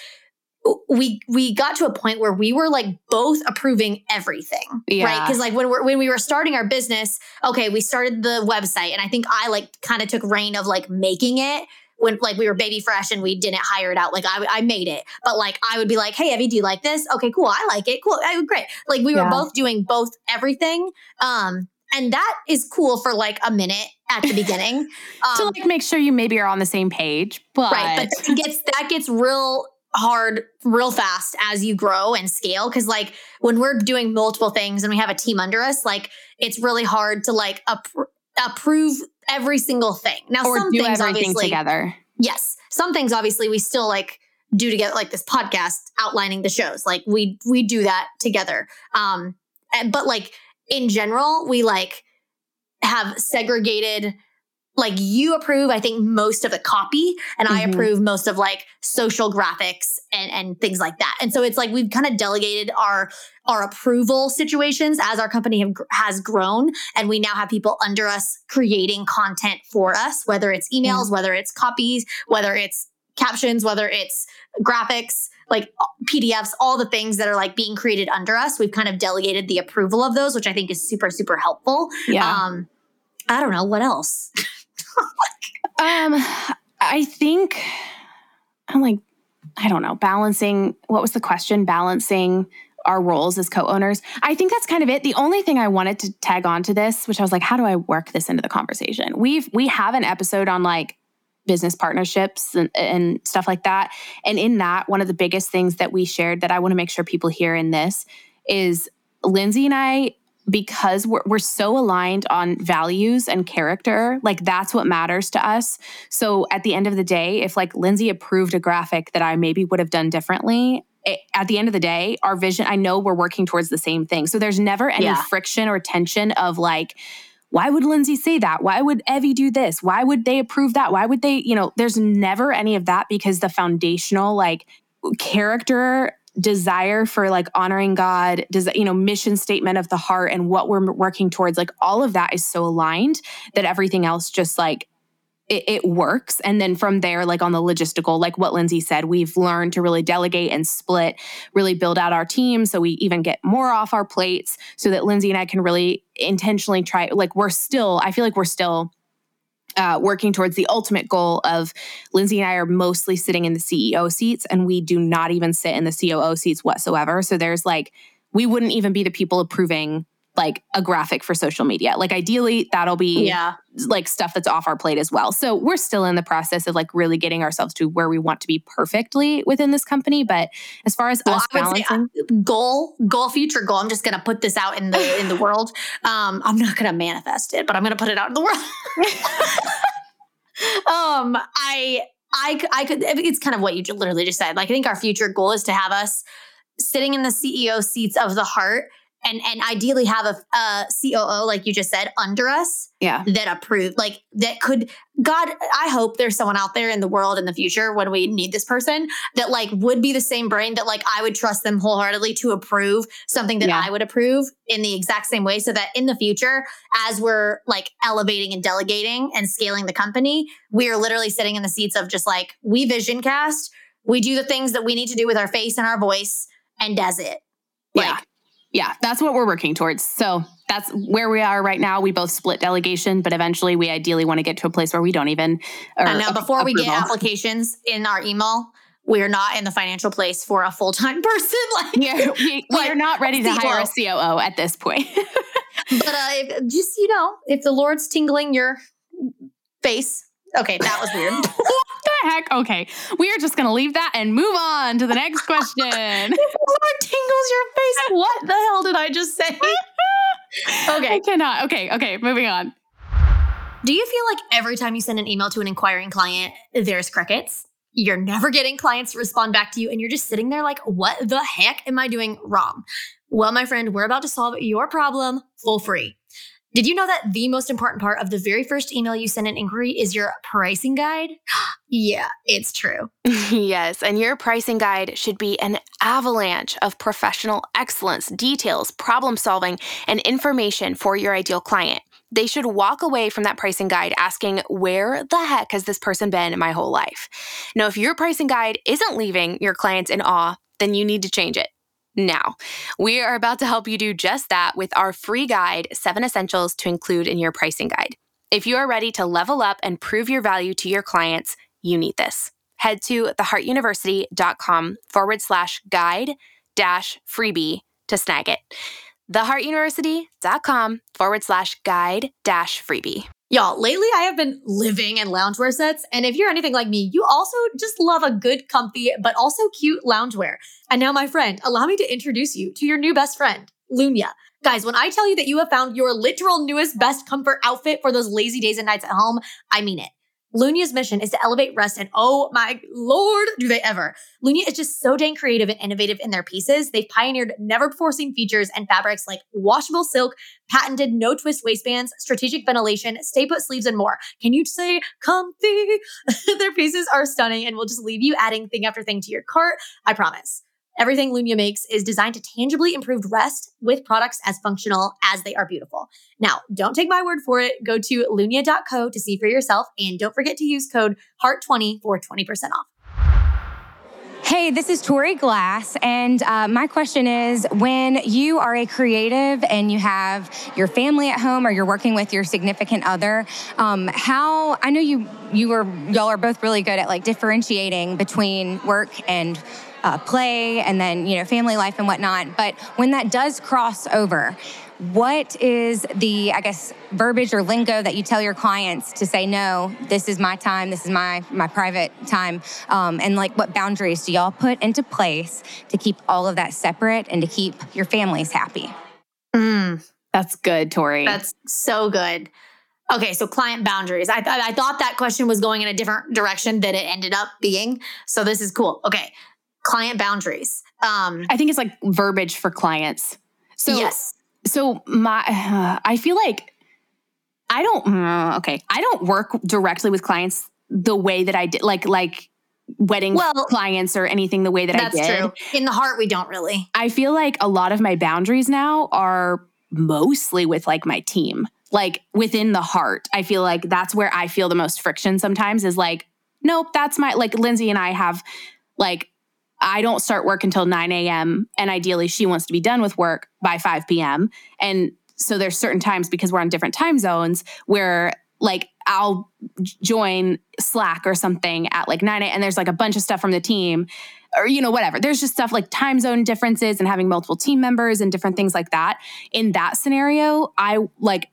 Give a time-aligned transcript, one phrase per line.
[0.88, 5.04] We we got to a point where we were like both approving everything, Yeah.
[5.06, 5.26] right?
[5.26, 8.92] Because like when we when we were starting our business, okay, we started the website,
[8.92, 11.64] and I think I like kind of took reign of like making it
[11.96, 14.12] when like we were baby fresh and we didn't hire it out.
[14.12, 16.62] Like I, I made it, but like I would be like, hey, Evie, do you
[16.62, 17.06] like this?
[17.14, 17.46] Okay, cool.
[17.46, 18.00] I like it.
[18.02, 18.18] Cool.
[18.24, 18.64] I, great.
[18.88, 19.30] Like we were Yeah.
[19.30, 20.90] both doing both everything.
[21.20, 24.88] Um, and that is cool for like a minute at the beginning.
[25.22, 28.08] Um, to like make sure you maybe are on the same page, but, right.
[28.08, 32.70] But that gets that gets real hard real fast as you grow and scale.
[32.70, 36.10] Cause like when we're doing multiple things and we have a team under us, like
[36.38, 38.06] it's really hard to like appro-
[38.46, 38.96] approve
[39.28, 40.20] every single thing.
[40.28, 41.94] Now or some do things everything obviously together.
[42.18, 44.20] yes some things obviously we still like
[44.54, 49.34] do together like this podcast outlining the shows like we we do that together um
[49.74, 50.32] and, but like
[50.68, 52.02] in general we like
[52.82, 54.14] have segregated
[54.76, 57.72] like you approve i think most of the copy and i Mhm.
[57.72, 61.16] approve most of like social graphics and and things like that.
[61.20, 63.10] And so it's like we've kind of delegated our
[63.46, 68.06] our approval situations as our company have, has grown and we now have people under
[68.06, 73.88] us creating content for us whether it's emails whether it's copies whether it's captions whether
[73.88, 74.26] it's
[74.62, 75.68] graphics like
[76.06, 78.58] pdfs all the things that are like being created under us.
[78.58, 81.88] We've kind of delegated the approval of those which i think is super super helpful.
[82.08, 82.24] Yeah.
[82.34, 82.68] um
[83.28, 84.30] i don't know what else
[85.80, 86.14] Um,
[86.80, 87.58] I think
[88.68, 88.98] I'm like,
[89.56, 91.64] I don't know, balancing what was the question?
[91.64, 92.46] Balancing
[92.86, 94.00] our roles as co-owners.
[94.22, 95.02] I think that's kind of it.
[95.02, 97.56] The only thing I wanted to tag on to this, which I was like, how
[97.56, 99.18] do I work this into the conversation?
[99.18, 100.96] We've we have an episode on like
[101.46, 103.90] business partnerships and, and stuff like that.
[104.24, 106.76] And in that, one of the biggest things that we shared that I want to
[106.76, 108.06] make sure people hear in this
[108.48, 108.88] is
[109.24, 110.14] Lindsey and I
[110.50, 115.78] because we're, we're so aligned on values and character like that's what matters to us.
[116.08, 119.36] So at the end of the day if like lindsey approved a graphic that i
[119.36, 122.76] maybe would have done differently it, at the end of the day our vision i
[122.76, 124.26] know we're working towards the same thing.
[124.26, 125.22] So there's never any Yeah.
[125.22, 126.96] friction or tension of like
[127.52, 128.62] why would lindsey say that?
[128.62, 129.82] Why would evie do this?
[129.82, 130.92] Why would they approve that?
[130.92, 134.66] Why would they you know there's never any of that because the foundational like
[135.18, 140.48] character desire for like honoring God, does you know, mission statement of the heart and
[140.48, 143.20] what we're working towards, like all of that is so aligned
[143.54, 144.86] that everything else just like
[145.48, 146.38] it, it works.
[146.40, 149.82] And then from there, like on the logistical, like what Lindsey said, we've learned to
[149.82, 151.20] really delegate and split,
[151.52, 152.64] really build out our team.
[152.64, 156.04] So we even get more off our plates so that Lindsey and I can really
[156.14, 158.92] intentionally try, like we're still, I feel like we're still
[159.76, 161.72] uh, working towards the ultimate goal of
[162.12, 165.52] Lindsey and I are mostly sitting in the CEO seats, and we do not even
[165.52, 167.22] sit in the COO seats whatsoever.
[167.22, 167.92] So there's like,
[168.32, 170.06] we wouldn't even be the people approving
[170.40, 171.94] like a graphic for social media.
[171.98, 173.54] Like ideally that'll be Yeah.
[173.86, 175.32] like stuff that's off our plate as well.
[175.32, 178.40] So we're still in the process of like really getting ourselves to where we want
[178.40, 180.24] to be perfectly within this company.
[180.24, 180.48] But
[180.86, 183.76] as far as Well, us say, balancing, uh, goal, goal, future goal.
[183.76, 185.72] I'm just gonna put this out in the in the world.
[186.04, 188.56] Um, I'm not gonna manifest it, but I'm gonna put it out in the world.
[190.86, 193.02] um, I, I, I could.
[193.02, 194.56] It's kind of what you literally just said.
[194.56, 196.22] Like, I think our future goal is to have us
[196.78, 198.86] sitting in the CEO seats of the heart,
[199.24, 203.22] and and ideally have a, a COO, like you just said, under us yeah.
[203.26, 204.90] that approve like that could.
[205.22, 208.26] God, I hope there's someone out there in the world in the future when we
[208.26, 211.62] need this person that like would be the same brain that like I would trust
[211.62, 213.82] them wholeheartedly to approve something that Yeah.
[213.84, 216.64] I would approve in the exact same way, so that in the future,
[217.08, 221.62] as we're like elevating and delegating and scaling the company, we are literally sitting in
[221.62, 223.70] the seats of just like we vision cast,
[224.04, 226.46] we do the things that we need to do with our face and our voice,
[226.78, 227.40] and does it.
[227.94, 228.18] yeah.
[228.72, 228.94] Yeah.
[229.02, 230.04] That's what we're working towards.
[230.04, 232.00] So that's where we are right now.
[232.00, 235.02] We both split delegation, but eventually we ideally want to get to a place where
[235.02, 235.60] we don't even.
[235.96, 238.70] And now, before we get applications in our email,
[239.04, 241.58] we're not in the financial place for a full time person.
[241.74, 245.08] Like, Yeah, we, we Like, are not ready to hire a COO at this point.
[245.14, 248.76] but uh, if, just you know, if the Lord's tingling your
[249.82, 250.24] face,
[250.56, 251.44] okay, that was weird.
[252.22, 252.52] What the heck?
[252.52, 252.86] Okay,
[253.18, 255.86] we are just going to leave that and move on to the next question.
[255.86, 256.30] if
[257.00, 259.58] tingles your face, what the hell did I just say?
[260.88, 260.88] Okay.
[260.88, 261.20] I Okay.
[261.20, 261.64] cannot.
[261.66, 262.74] Okay, okay, moving on.
[263.84, 267.08] Do you feel like every time you send an email to an inquiring client, there's
[267.08, 267.68] crickets?
[267.92, 270.80] You're never getting clients to respond back to you, and you're just sitting there like,
[270.80, 272.82] what the heck am I doing wrong?
[273.28, 276.16] Well, my friend, we're about to solve your problem for free.
[276.72, 279.48] Did you know that the most important part of the very first email you send
[279.48, 281.30] an inquiry is your pricing guide?
[281.88, 283.10] yeah, it's true.
[283.50, 289.78] Yes, and your pricing guide should be an avalanche of professional excellence, details, problem solving,
[290.06, 292.00] and information for your ideal client.
[292.30, 296.30] They should walk away from that pricing guide asking, Where the heck has this person
[296.30, 297.28] been my whole life?
[297.74, 301.30] Now, if your pricing guide isn't leaving your clients in awe, then you need to
[301.30, 301.68] change it.
[302.16, 302.56] Now,
[302.98, 306.74] we are about to help you do just that with our free guide, Seven Essentials
[306.76, 308.16] to Include in Your Pricing Guide.
[308.50, 311.96] If you are ready to level up and prove your value to your clients, you
[311.96, 312.50] need this.
[312.78, 316.32] Head to theheartuniversity.com forward slash guide
[316.74, 318.58] dash freebie to snag it.
[319.32, 323.28] Theheartuniversity.com forward slash guide dash freebie.
[323.52, 326.06] Y'all, lately I have been living in loungewear sets.
[326.12, 329.68] And if you're anything like me, you also just love a good, comfy, but also
[329.70, 330.54] cute loungewear.
[330.88, 334.28] And now, my friend, allow me to introduce you to your new best friend, Lunya.
[334.62, 337.98] Guys, when I tell you that you have found your literal newest best comfort outfit
[338.02, 339.40] for those lazy days and nights at home,
[339.72, 340.10] I mean it.
[340.54, 344.14] Lunya's mission is to elevate rest, and oh my lord, do they ever!
[344.44, 346.90] Lunya is just so dang creative and innovative in their pieces.
[346.90, 350.34] They've pioneered never before seen features and fabrics like washable silk,
[350.68, 354.18] patented no twist waistbands, strategic ventilation, stay put sleeves, and more.
[354.42, 355.86] Can you say comfy?
[356.58, 359.42] Their pieces are stunning and will just leave you adding thing after thing to your
[359.48, 359.76] cart.
[360.04, 360.64] I promise.
[360.98, 365.54] Everything Lunya makes is designed to tangibly improve rest with products as functional as they
[365.54, 366.08] are beautiful.
[366.38, 367.82] Now, don't take my word for it.
[367.84, 372.18] Go to lunya.co to see for yourself and don't forget to use code HEART20 for
[372.18, 372.86] 20% off.
[374.50, 379.62] Hey, this is Tori Glass, and uh, my question is when you are a creative
[379.62, 383.46] and you have your family at home or you're working with your significant other,
[383.78, 388.16] um, how I know you you are y'all are both really good at like differentiating
[388.16, 389.56] between work and
[390.02, 392.56] uh, play and then you know family life and whatnot.
[392.56, 394.56] But when that does cross over,
[395.12, 399.46] what is the i guess verbiage or lingo that you tell your clients to say
[399.46, 402.60] no this is my time this is my my private time
[402.90, 406.74] um, and like what boundaries do y'all put into place to keep all of that
[406.74, 408.90] separate and to keep your families happy
[409.54, 411.24] Mm, That's good, Tori.
[411.24, 412.50] that's so good.
[413.12, 414.28] Okay, so client boundaries.
[414.28, 417.34] I, th- I thought that question was going in a different direction than it ended
[417.34, 418.00] up being.
[418.26, 419.00] So this is cool.
[419.04, 419.32] Okay,
[419.82, 420.82] client boundaries.
[421.02, 423.38] Um, I think it's like verbiage for clients.
[423.80, 424.34] So yes.
[424.66, 425.42] so my
[426.04, 426.74] i feel like
[427.70, 431.82] i don't mm, okay i don't work directly with clients the way that i did
[431.82, 432.50] like like
[432.98, 435.52] wedding Well, clients or anything the way that i did true.
[435.72, 436.90] In the heart, we don't really.
[436.94, 441.66] i feel like a lot of my boundaries now are mostly with like my team
[441.90, 445.84] like within the heart i feel like that's where i feel the most friction sometimes
[445.84, 446.26] is like
[446.62, 448.42] nope that's my like lindsey and i have
[448.98, 449.29] like
[449.80, 451.68] I don't start work until 9 a.m.
[451.78, 454.50] And ideally, she wants to be done with work by 5 p.m.
[454.80, 459.50] And so there's certain times because we're on different time zones where like I'll
[460.02, 462.50] join Slack or something at like 9 a.m.
[462.52, 464.06] and there's like a bunch of stuff from the team
[464.56, 467.80] or you know whatever there's just stuff like time zone differences and having multiple team
[467.80, 469.18] members and different things like that
[469.52, 471.48] in that scenario i like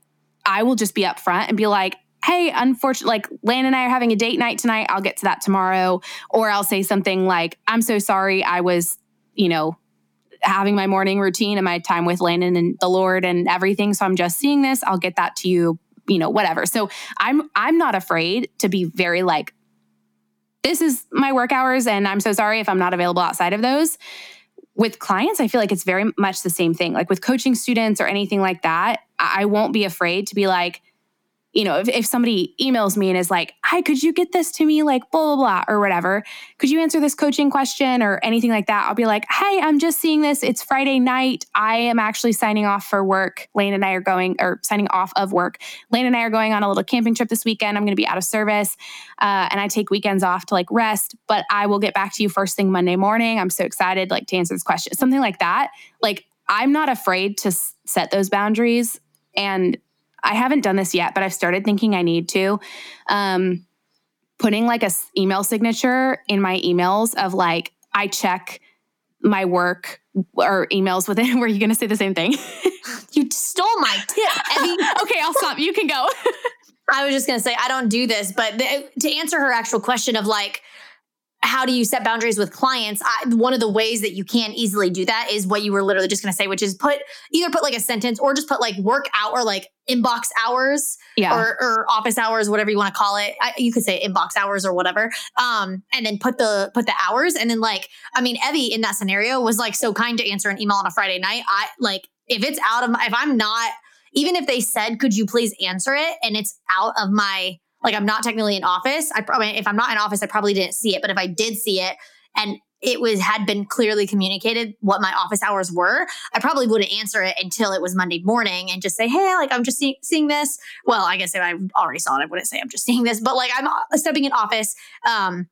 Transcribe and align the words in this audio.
i 0.45 0.63
will 0.63 0.75
just 0.75 0.95
be 0.95 1.03
upfront 1.03 1.47
and 1.47 1.57
be 1.57 1.67
like 1.67 1.95
hey 2.23 2.51
unfortunately 2.53 3.09
like 3.09 3.27
lan 3.43 3.65
and 3.65 3.75
i 3.75 3.85
are 3.85 3.89
having 3.89 4.11
a 4.11 4.15
date 4.15 4.39
night 4.39 4.59
tonight. 4.59 4.87
I'll 4.89 5.01
get 5.01 5.17
to 5.17 5.25
that 5.25 5.41
tomorrow. 5.41 6.01
Or 6.29 6.49
i'll 6.49 6.63
say 6.63 6.83
something 6.83 7.25
like 7.25 7.57
i'm 7.67 7.81
so 7.81 7.99
sorry. 7.99 8.43
I 8.43 8.61
was 8.61 8.97
you 9.33 9.49
know 9.49 9.77
having 10.41 10.75
my 10.75 10.87
morning 10.87 11.19
routine 11.19 11.57
and 11.57 11.65
my 11.65 11.79
time 11.79 12.05
with 12.05 12.21
landon 12.21 12.55
and 12.55 12.77
the 12.79 12.87
lord 12.87 13.25
and 13.25 13.47
everything 13.47 13.93
so 13.93 14.05
i'm 14.05 14.15
just 14.15 14.37
seeing 14.37 14.61
this. 14.61 14.83
I'll 14.83 14.97
get 14.97 15.15
that 15.15 15.35
to 15.37 15.49
you 15.49 15.79
you 16.07 16.19
know 16.19 16.29
whatever. 16.29 16.65
So 16.65 16.89
i'm 17.19 17.49
i'm 17.55 17.77
not 17.77 17.95
afraid 17.95 18.49
to 18.59 18.69
be 18.69 18.85
very 18.85 19.23
like 19.23 19.53
this 20.63 20.81
is 20.81 21.05
my 21.11 21.31
work 21.31 21.51
hours 21.51 21.87
and 21.87 22.07
i'm 22.07 22.19
so 22.19 22.33
sorry 22.33 22.59
if 22.59 22.67
i'm 22.67 22.79
not 22.79 22.93
available 22.93 23.21
outside 23.21 23.53
of 23.53 23.61
those. 23.61 23.97
With 24.75 24.99
clients 24.99 25.39
i 25.39 25.47
feel 25.47 25.61
like 25.61 25.71
it's 25.71 25.83
very 25.83 26.11
much 26.17 26.43
the 26.43 26.49
same 26.49 26.73
thing. 26.73 26.93
Like 26.93 27.09
with 27.09 27.21
coaching 27.21 27.55
students 27.55 28.01
or 28.01 28.05
anything 28.05 28.41
like 28.41 28.63
that 28.63 28.99
i 29.19 29.45
won't 29.45 29.73
be 29.73 29.85
afraid 29.85 30.27
to 30.27 30.35
be 30.35 30.47
like 30.47 30.81
you 31.57 31.63
know, 31.63 31.79
if, 31.79 31.89
if 31.89 32.05
somebody 32.05 32.53
emails 32.61 32.95
me 32.95 33.09
and 33.09 33.17
is 33.17 33.31
like, 33.31 33.55
hi, 33.63 33.81
could 33.81 34.03
you 34.03 34.13
get 34.13 34.31
this 34.31 34.51
to 34.51 34.63
me? 34.63 34.83
Like, 34.83 35.01
blah, 35.09 35.35
blah, 35.35 35.37
blah, 35.37 35.63
or 35.67 35.79
whatever. 35.79 36.23
Could 36.59 36.69
you 36.69 36.79
answer 36.79 36.99
this 36.99 37.15
coaching 37.15 37.49
question 37.49 38.03
or 38.03 38.19
anything 38.21 38.51
like 38.51 38.67
that? 38.67 38.85
I'll 38.87 38.93
be 38.93 39.07
like, 39.07 39.25
hey, 39.27 39.59
I'm 39.59 39.79
just 39.79 39.99
seeing 39.99 40.21
this. 40.21 40.43
It's 40.43 40.61
Friday 40.61 40.99
night. 40.99 41.45
I 41.55 41.77
am 41.77 41.97
actually 41.97 42.33
signing 42.33 42.67
off 42.67 42.85
for 42.85 43.03
work. 43.03 43.47
Lane 43.55 43.73
and 43.73 43.83
I 43.83 43.93
are 43.93 44.01
going, 44.01 44.35
or 44.39 44.59
signing 44.61 44.87
off 44.89 45.11
of 45.15 45.33
work. 45.33 45.57
Lane 45.89 46.05
and 46.05 46.15
I 46.15 46.21
are 46.21 46.29
going 46.29 46.53
on 46.53 46.61
a 46.61 46.67
little 46.67 46.83
camping 46.83 47.15
trip 47.15 47.27
this 47.27 47.43
weekend. 47.43 47.75
I'm 47.75 47.85
going 47.85 47.91
to 47.91 47.99
be 47.99 48.05
out 48.05 48.19
of 48.19 48.23
service. 48.23 48.77
Uh, 49.17 49.49
and 49.49 49.59
I 49.59 49.67
take 49.67 49.89
weekends 49.89 50.21
off 50.21 50.45
to 50.47 50.53
like 50.53 50.67
rest, 50.69 51.15
but 51.27 51.43
I 51.49 51.65
will 51.65 51.79
get 51.79 51.95
back 51.95 52.13
to 52.17 52.21
you 52.21 52.29
first 52.29 52.55
thing 52.55 52.71
Monday 52.71 52.97
morning. 52.97 53.39
I'm 53.39 53.49
so 53.49 53.63
excited 53.63 54.11
like 54.11 54.27
to 54.27 54.37
answer 54.37 54.53
this 54.53 54.61
question. 54.61 54.93
Something 54.93 55.21
like 55.21 55.39
that. 55.39 55.71
Like, 56.03 56.25
I'm 56.47 56.71
not 56.71 56.87
afraid 56.87 57.39
to 57.39 57.51
set 57.51 58.11
those 58.11 58.29
boundaries. 58.29 58.99
And 59.35 59.77
I 60.23 60.35
haven't 60.35 60.61
done 60.61 60.75
this 60.75 60.93
yet, 60.95 61.13
but 61.13 61.23
I've 61.23 61.33
started 61.33 61.63
thinking 61.63 61.95
I 61.95 62.01
need 62.01 62.29
to. 62.29 62.59
Um, 63.09 63.65
putting 64.39 64.65
like 64.65 64.83
a 64.83 64.87
s- 64.87 65.09
email 65.17 65.43
signature 65.43 66.19
in 66.27 66.41
my 66.41 66.59
emails 66.59 67.15
of 67.15 67.33
like 67.33 67.71
I 67.93 68.07
check 68.07 68.61
my 69.21 69.45
work 69.45 70.01
or 70.33 70.67
emails 70.71 71.07
with 71.07 71.19
it. 71.19 71.35
Were 71.39 71.47
you 71.47 71.59
going 71.59 71.69
to 71.69 71.75
say 71.75 71.87
the 71.87 71.97
same 71.97 72.13
thing? 72.13 72.35
You 73.13 73.27
stole 73.31 73.65
my 73.79 73.97
tip. 74.07 74.61
Evie. 74.61 74.83
okay, 75.01 75.19
I'll 75.21 75.33
stop. 75.33 75.57
You 75.57 75.73
can 75.73 75.87
go. 75.87 76.07
I 76.89 77.03
was 77.03 77.13
just 77.13 77.25
going 77.27 77.39
to 77.39 77.43
say, 77.43 77.55
I 77.59 77.67
don't 77.67 77.89
do 77.89 78.05
this, 78.07 78.31
but 78.31 78.57
the, 78.57 78.89
to 79.01 79.15
answer 79.17 79.39
her 79.39 79.51
actual 79.51 79.79
question 79.79 80.15
of 80.15 80.25
like, 80.25 80.61
how 81.41 81.65
do 81.65 81.71
you 81.71 81.85
set 81.85 82.03
boundaries 82.03 82.37
with 82.37 82.51
clients? 82.51 83.01
I, 83.03 83.33
one 83.35 83.53
of 83.53 83.59
the 83.59 83.69
ways 83.69 84.01
that 84.01 84.13
you 84.13 84.23
can 84.23 84.51
easily 84.53 84.89
do 84.89 85.05
that 85.05 85.29
is 85.31 85.45
what 85.45 85.61
you 85.61 85.71
were 85.71 85.83
literally 85.83 86.07
just 86.07 86.23
going 86.23 86.31
to 86.31 86.35
say, 86.35 86.47
which 86.47 86.63
is 86.63 86.73
put 86.73 86.97
either 87.31 87.49
put 87.51 87.63
like 87.63 87.75
a 87.75 87.79
sentence 87.79 88.19
or 88.19 88.33
just 88.33 88.49
put 88.49 88.59
like 88.59 88.75
work 88.77 89.05
out 89.15 89.33
or 89.33 89.43
like 89.43 89.69
inbox 89.89 90.29
hours 90.43 90.97
yeah. 91.15 91.35
or, 91.35 91.57
or 91.61 91.85
office 91.89 92.17
hours, 92.17 92.49
whatever 92.49 92.71
you 92.71 92.77
want 92.77 92.93
to 92.93 92.97
call 92.97 93.17
it. 93.17 93.35
I, 93.39 93.53
you 93.57 93.71
could 93.71 93.83
say 93.83 94.03
inbox 94.03 94.35
hours 94.35 94.65
or 94.65 94.73
whatever. 94.73 95.11
Um, 95.39 95.83
and 95.93 96.05
then 96.05 96.17
put 96.17 96.37
the 96.37 96.71
put 96.73 96.85
the 96.85 96.93
hours, 97.07 97.35
and 97.35 97.49
then 97.49 97.59
like, 97.59 97.87
I 98.15 98.21
mean, 98.21 98.37
Evie 98.47 98.73
in 98.73 98.81
that 98.81 98.95
scenario 98.95 99.39
was 99.39 99.57
like 99.57 99.75
so 99.75 99.93
kind 99.93 100.17
to 100.17 100.29
answer 100.29 100.49
an 100.49 100.61
email 100.61 100.77
on 100.77 100.87
a 100.87 100.91
Friday 100.91 101.19
night. 101.19 101.43
I 101.47 101.67
like 101.79 102.07
if 102.27 102.43
it's 102.43 102.59
out 102.67 102.83
of 102.83 102.89
my, 102.89 103.05
if 103.05 103.13
I'm 103.15 103.37
not 103.37 103.71
even 104.13 104.35
if 104.35 104.47
they 104.47 104.59
said, 104.59 104.99
could 104.99 105.15
you 105.15 105.25
please 105.25 105.53
answer 105.63 105.93
it, 105.93 106.17
and 106.23 106.35
it's 106.35 106.59
out 106.75 106.93
of 106.99 107.11
my 107.11 107.59
like 107.87 107.95
I'm 107.95 108.05
not 108.05 108.21
technically 108.21 108.57
in 108.57 108.65
office. 108.65 109.09
I 109.15 109.21
probably 109.21 109.47
if 109.57 109.65
I'm 109.65 109.77
not 109.77 109.89
in 109.93 109.97
office, 109.97 110.21
I 110.21 110.25
probably 110.27 110.53
didn't 110.53 110.73
see 110.73 110.93
it. 110.93 111.01
But 111.01 111.09
if 111.09 111.17
I 111.17 111.25
did 111.25 111.55
see 111.55 111.79
it 111.79 111.95
and 112.35 112.57
it 112.81 112.99
was 112.99 113.21
had 113.21 113.45
been 113.45 113.63
clearly 113.65 114.05
communicated 114.05 114.73
what 114.81 114.99
my 115.01 115.13
office 115.13 115.41
hours 115.41 115.71
were, 115.71 116.05
I 116.33 116.39
probably 116.41 116.67
wouldn't 116.67 116.91
answer 116.91 117.23
it 117.23 117.35
until 117.41 117.71
it 117.71 117.81
was 117.81 117.95
Monday 117.95 118.21
morning 118.25 118.69
and 118.69 118.81
just 118.81 118.97
say, 118.97 119.07
"Hey, 119.07 119.35
like 119.35 119.53
I'm 119.53 119.63
just 119.63 119.77
see- 119.77 119.99
seeing 120.03 120.27
this." 120.27 120.57
Well, 120.85 121.05
I 121.05 121.15
guess 121.15 121.33
if 121.33 121.41
I 121.41 121.53
already 121.81 121.99
saw 121.99 122.17
it, 122.17 122.23
I 122.23 122.25
wouldn't 122.25 122.49
say 122.49 122.59
I'm 122.59 122.67
just 122.67 122.83
seeing 122.83 123.03
this, 123.03 123.21
but 123.21 123.37
like 123.37 123.51
I'm 123.55 123.67
uh, 123.67 123.71
stepping 123.93 124.25
in 124.25 124.33
office. 124.33 124.75
Um, 125.09 125.47